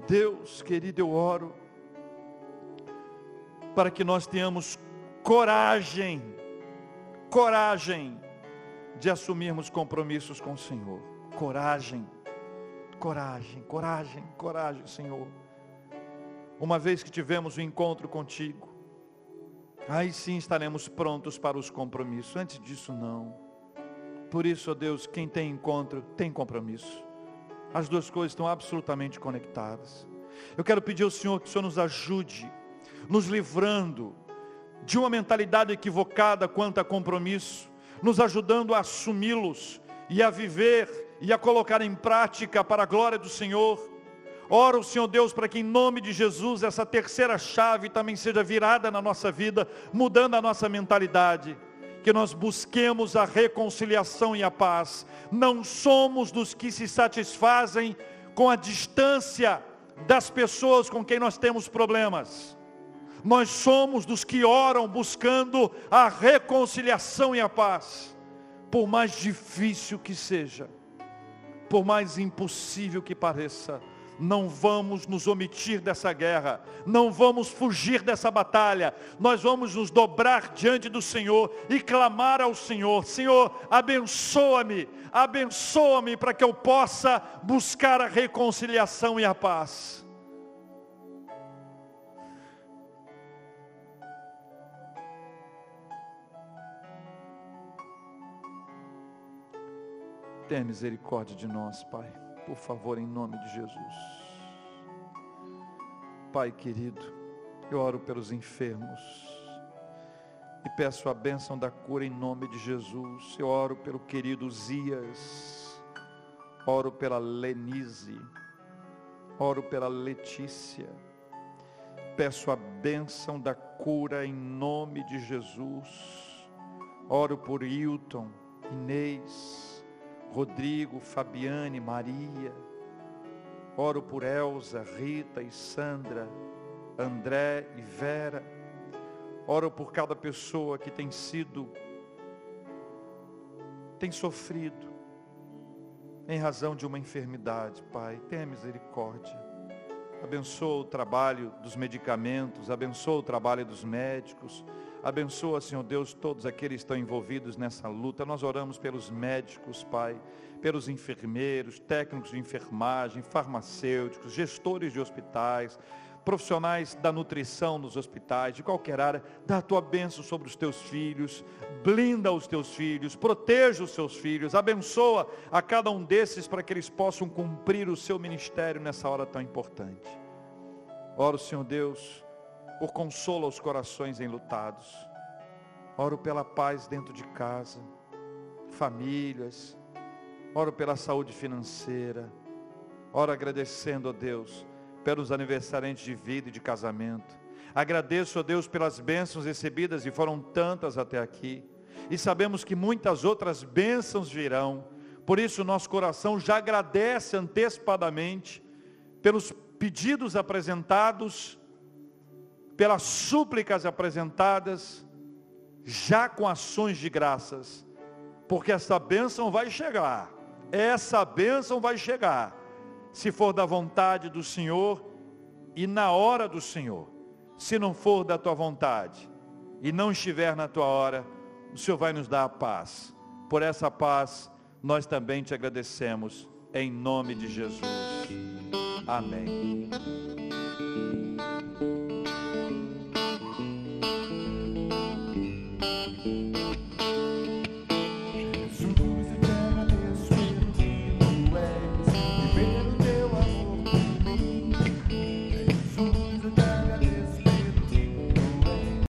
Deus, 0.07 0.61
querido, 0.61 1.01
eu 1.01 1.11
oro 1.11 1.61
para 3.76 3.91
que 3.91 4.03
nós 4.03 4.28
tenhamos 4.28 4.78
coragem, 5.24 6.22
coragem 7.30 8.19
de 8.99 9.09
assumirmos 9.09 9.69
compromissos 9.69 10.39
com 10.39 10.53
o 10.53 10.57
Senhor. 10.57 10.99
Coragem 11.38 12.05
Coragem, 13.01 13.63
coragem, 13.63 14.24
coragem, 14.38 14.86
Senhor. 14.86 15.28
Uma 16.59 16.78
vez 16.78 17.01
que 17.01 17.09
tivemos 17.09 17.57
o 17.57 17.59
um 17.59 17.63
encontro 17.63 18.07
contigo, 18.07 18.69
aí 19.89 20.13
sim 20.13 20.38
estaremos 20.38 20.88
prontos 20.88 21.36
para 21.36 21.57
os 21.57 21.72
compromissos. 21.72 22.36
Antes 22.36 22.59
disso, 22.59 22.93
não. 22.93 23.36
Por 24.30 24.45
isso, 24.45 24.69
ó 24.69 24.76
Deus, 24.76 25.07
quem 25.07 25.28
tem 25.28 25.49
encontro 25.49 26.03
tem 26.15 26.32
compromisso. 26.32 27.03
As 27.74 27.89
duas 27.89 28.07
coisas 28.07 28.34
estão 28.34 28.47
absolutamente 28.47 29.19
conectadas. 29.19 30.07
Eu 30.55 30.63
quero 30.63 30.80
pedir 30.80 31.01
ao 31.01 31.09
Senhor 31.09 31.41
que 31.41 31.47
o 31.47 31.49
Senhor 31.49 31.63
nos 31.63 31.80
ajude, 31.80 32.53
nos 33.10 33.28
livrando 33.28 34.16
de 34.84 34.97
uma 34.97 35.10
mentalidade 35.10 35.74
equivocada 35.74 36.47
quanto 36.47 36.80
a 36.80 36.84
compromisso, 36.84 37.70
nos 38.02 38.20
ajudando 38.20 38.74
a 38.74 38.80
assumi-los 38.80 39.80
e 40.10 40.22
a 40.22 40.30
viver 40.30 41.18
e 41.22 41.32
a 41.32 41.38
colocar 41.38 41.82
em 41.82 41.93
prática 41.93 42.64
para 42.64 42.84
a 42.84 42.86
glória 42.86 43.18
do 43.18 43.30
Senhor. 43.30 43.80
Oro, 44.49 44.84
Senhor 44.84 45.08
Deus, 45.08 45.32
para 45.32 45.47
que 45.47 45.60
em 45.60 45.64
nome 45.64 46.02
de 46.02 46.12
Jesus 46.12 46.64
essa 46.64 46.86
terceira 46.86 47.38
chave 47.38 47.89
também 47.89 48.16
seja 48.16 48.43
virada 48.43 48.91
na 48.91 49.02
nossa 49.02 49.32
vida, 49.32 49.68
mudando 49.93 50.36
a 50.36 50.41
nossa 50.41 50.68
mentalidade. 50.68 51.58
Que 52.04 52.12
nós 52.12 52.34
busquemos 52.34 53.16
a 53.16 53.24
reconciliação 53.24 54.36
e 54.36 54.43
a 54.43 54.49
paz. 54.49 55.06
Não 55.32 55.64
somos 55.64 56.32
dos 56.32 56.54
que 56.54 56.72
se 56.72 56.88
satisfazem 56.88 57.95
com 58.34 58.49
a 58.49 58.56
distância 58.56 59.64
das 60.08 60.30
pessoas 60.30 60.89
com 60.89 61.06
quem 61.06 61.20
nós 61.20 61.38
temos 61.38 61.68
problemas. 61.68 62.58
Nós 63.24 63.49
somos 63.49 64.05
dos 64.05 64.24
que 64.24 64.43
oram 64.43 64.88
buscando 64.88 65.72
a 65.89 66.07
reconciliação 66.07 67.36
e 67.36 67.41
a 67.41 67.49
paz, 67.49 68.15
por 68.69 68.88
mais 68.88 69.11
difícil 69.19 69.99
que 69.99 70.15
seja 70.15 70.69
por 71.72 71.86
mais 71.86 72.17
impossível 72.17 73.01
que 73.01 73.15
pareça, 73.15 73.82
não 74.19 74.49
vamos 74.49 75.07
nos 75.07 75.26
omitir 75.26 75.80
dessa 75.80 76.11
guerra, 76.11 76.61
não 76.86 77.09
vamos 77.09 77.47
fugir 77.47 78.01
dessa 78.01 78.30
batalha, 78.30 78.93
nós 79.17 79.41
vamos 79.41 79.74
nos 79.74 79.89
dobrar 79.89 80.49
diante 80.53 80.89
do 80.89 81.01
Senhor 81.01 81.49
e 81.69 81.80
clamar 81.80 82.41
ao 82.41 82.53
Senhor: 82.53 83.05
Senhor, 83.05 83.57
abençoa-me, 83.72 84.89
abençoa-me 85.13 86.17
para 86.17 86.34
que 86.34 86.43
eu 86.43 86.53
possa 86.53 87.24
buscar 87.41 88.01
a 88.01 88.07
reconciliação 88.07 89.17
e 89.17 89.24
a 89.24 89.34
paz. 89.34 90.05
Tenha 100.52 100.66
misericórdia 100.66 101.34
de 101.34 101.47
nós, 101.47 101.82
Pai. 101.86 102.12
Por 102.45 102.58
favor, 102.58 102.97
em 102.97 103.08
nome 103.08 103.39
de 103.39 103.54
Jesus. 103.54 103.95
Pai 106.34 106.52
querido, 106.52 107.02
eu 107.72 107.80
oro 107.80 108.02
pelos 108.02 108.34
enfermos 108.34 108.99
e 110.66 110.70
peço 110.72 111.08
a 111.08 111.14
bênção 111.14 111.58
da 111.58 111.72
cura 111.72 112.06
em 112.06 112.10
nome 112.10 112.49
de 112.49 112.60
Jesus. 112.60 113.38
Eu 113.39 113.47
oro 113.47 113.78
pelo 113.78 113.97
querido 113.99 114.49
Zias, 114.49 115.82
oro 116.68 116.91
pela 116.91 117.18
Lenise, 117.18 118.20
oro 119.39 119.64
pela 119.64 119.88
Letícia. 119.88 120.89
Peço 122.18 122.52
a 122.52 122.58
bênção 122.58 123.39
da 123.39 123.56
cura 123.56 124.26
em 124.26 124.34
nome 124.34 125.02
de 125.06 125.18
Jesus. 125.20 126.45
Oro 127.08 127.38
por 127.38 127.64
Hilton, 127.64 128.30
Inês, 128.70 129.70
Rodrigo, 130.32 130.99
Fabiane, 130.99 131.79
Maria. 131.79 132.53
Oro 133.77 134.01
por 134.01 134.23
Elza, 134.23 134.84
Rita 134.84 135.41
e 135.41 135.51
Sandra, 135.51 136.27
André 136.97 137.67
e 137.77 137.82
Vera. 137.82 138.43
Oro 139.47 139.69
por 139.69 139.91
cada 139.91 140.15
pessoa 140.15 140.77
que 140.77 140.89
tem 140.89 141.11
sido, 141.11 141.69
tem 143.97 144.11
sofrido, 144.11 144.91
em 146.27 146.38
razão 146.38 146.75
de 146.75 146.86
uma 146.86 146.97
enfermidade, 146.97 147.82
Pai. 147.91 148.21
Tenha 148.29 148.45
misericórdia. 148.45 149.38
Abençoa 150.23 150.82
o 150.82 150.86
trabalho 150.86 151.51
dos 151.63 151.75
medicamentos, 151.75 152.69
abençoa 152.69 153.19
o 153.19 153.23
trabalho 153.23 153.65
dos 153.65 153.84
médicos, 153.84 154.63
Abençoa, 155.04 155.60
Senhor 155.60 155.82
Deus, 155.82 156.14
todos 156.14 156.45
aqueles 156.45 156.76
que 156.76 156.84
estão 156.84 156.95
envolvidos 156.95 157.58
nessa 157.58 157.88
luta. 157.88 158.24
Nós 158.24 158.43
oramos 158.43 158.78
pelos 158.78 159.10
médicos, 159.10 159.84
Pai, 159.84 160.16
pelos 160.62 160.88
enfermeiros, 160.88 161.80
técnicos 161.80 162.30
de 162.30 162.38
enfermagem, 162.38 163.24
farmacêuticos, 163.24 164.32
gestores 164.32 164.93
de 164.93 164.99
hospitais, 164.99 165.80
profissionais 166.24 166.93
da 166.93 167.12
nutrição 167.12 167.80
nos 167.80 167.97
hospitais, 167.97 168.54
de 168.54 168.62
qualquer 168.62 169.02
área. 169.02 169.24
Dá 169.43 169.58
a 169.58 169.62
tua 169.64 169.82
bênção 169.82 170.24
sobre 170.24 170.47
os 170.47 170.56
teus 170.56 170.80
filhos, 170.84 171.43
blinda 171.84 172.32
os 172.32 172.45
teus 172.45 172.76
filhos, 172.76 173.16
proteja 173.16 173.84
os 173.84 173.91
seus 173.95 174.16
filhos, 174.16 174.54
abençoa 174.54 175.28
a 175.52 175.64
cada 175.64 175.89
um 175.89 176.04
desses 176.04 176.47
para 176.47 176.62
que 176.62 176.74
eles 176.74 176.89
possam 176.89 177.28
cumprir 177.28 177.89
o 177.89 177.95
seu 177.95 178.20
ministério 178.20 178.80
nessa 178.80 179.10
hora 179.10 179.26
tão 179.26 179.41
importante. 179.41 180.08
Oro, 181.18 181.39
Senhor 181.39 181.64
Deus 181.64 182.24
por 182.82 182.91
consolo 182.91 183.45
aos 183.45 183.59
corações 183.59 184.19
enlutados. 184.19 184.91
Oro 185.95 186.17
pela 186.17 186.43
paz 186.43 186.88
dentro 186.88 187.13
de 187.13 187.23
casa, 187.25 187.79
famílias. 188.71 189.77
Oro 190.55 190.73
pela 190.73 190.95
saúde 190.95 191.32
financeira. 191.32 192.27
Oro 193.13 193.32
agradecendo 193.32 194.09
a 194.09 194.11
Deus 194.11 194.65
pelos 195.03 195.32
aniversariantes 195.32 196.03
de 196.03 196.15
vida 196.15 196.49
e 196.49 196.51
de 196.51 196.59
casamento. 196.59 197.39
Agradeço 197.75 198.39
a 198.39 198.41
Deus 198.41 198.67
pelas 198.67 198.99
bênçãos 198.99 199.45
recebidas 199.45 200.07
e 200.07 200.09
foram 200.09 200.41
tantas 200.41 200.97
até 200.97 201.19
aqui. 201.19 201.63
E 202.09 202.17
sabemos 202.17 202.63
que 202.63 202.75
muitas 202.75 203.23
outras 203.23 203.61
bênçãos 203.61 204.32
virão. 204.32 204.86
Por 205.23 205.38
isso 205.38 205.63
nosso 205.63 205.88
coração 205.88 206.39
já 206.39 206.57
agradece 206.57 207.38
antecipadamente 207.38 208.59
pelos 209.21 209.51
pedidos 209.77 210.36
apresentados 210.36 211.61
pelas 212.82 213.03
súplicas 213.03 213.86
apresentadas, 213.86 215.05
já 215.86 216.27
com 216.27 216.47
ações 216.47 216.97
de 216.97 217.11
graças, 217.11 217.86
porque 218.47 218.71
essa 218.71 218.97
bênção 218.97 219.51
vai 219.51 219.69
chegar, 219.69 220.32
essa 220.71 221.23
bênção 221.23 221.79
vai 221.79 221.95
chegar, 221.95 222.57
se 223.13 223.32
for 223.32 223.53
da 223.53 223.67
vontade 223.67 224.32
do 224.32 224.41
Senhor 224.41 225.05
e 225.75 225.86
na 225.86 226.09
hora 226.09 226.49
do 226.49 226.59
Senhor, 226.59 227.07
se 227.55 227.77
não 227.77 227.93
for 227.93 228.23
da 228.23 228.36
tua 228.36 228.55
vontade 228.55 229.29
e 229.79 229.91
não 229.91 230.11
estiver 230.11 230.55
na 230.55 230.67
tua 230.67 230.86
hora, 230.86 231.23
o 231.71 231.77
Senhor 231.77 231.97
vai 231.97 232.11
nos 232.13 232.27
dar 232.27 232.45
a 232.45 232.49
paz. 232.49 233.15
Por 233.47 233.61
essa 233.61 233.91
paz, 233.91 234.51
nós 234.82 235.05
também 235.05 235.43
te 235.43 235.53
agradecemos, 235.53 236.49
em 236.73 236.91
nome 236.91 237.36
de 237.36 237.47
Jesus. 237.47 237.79
Amém. 239.05 239.88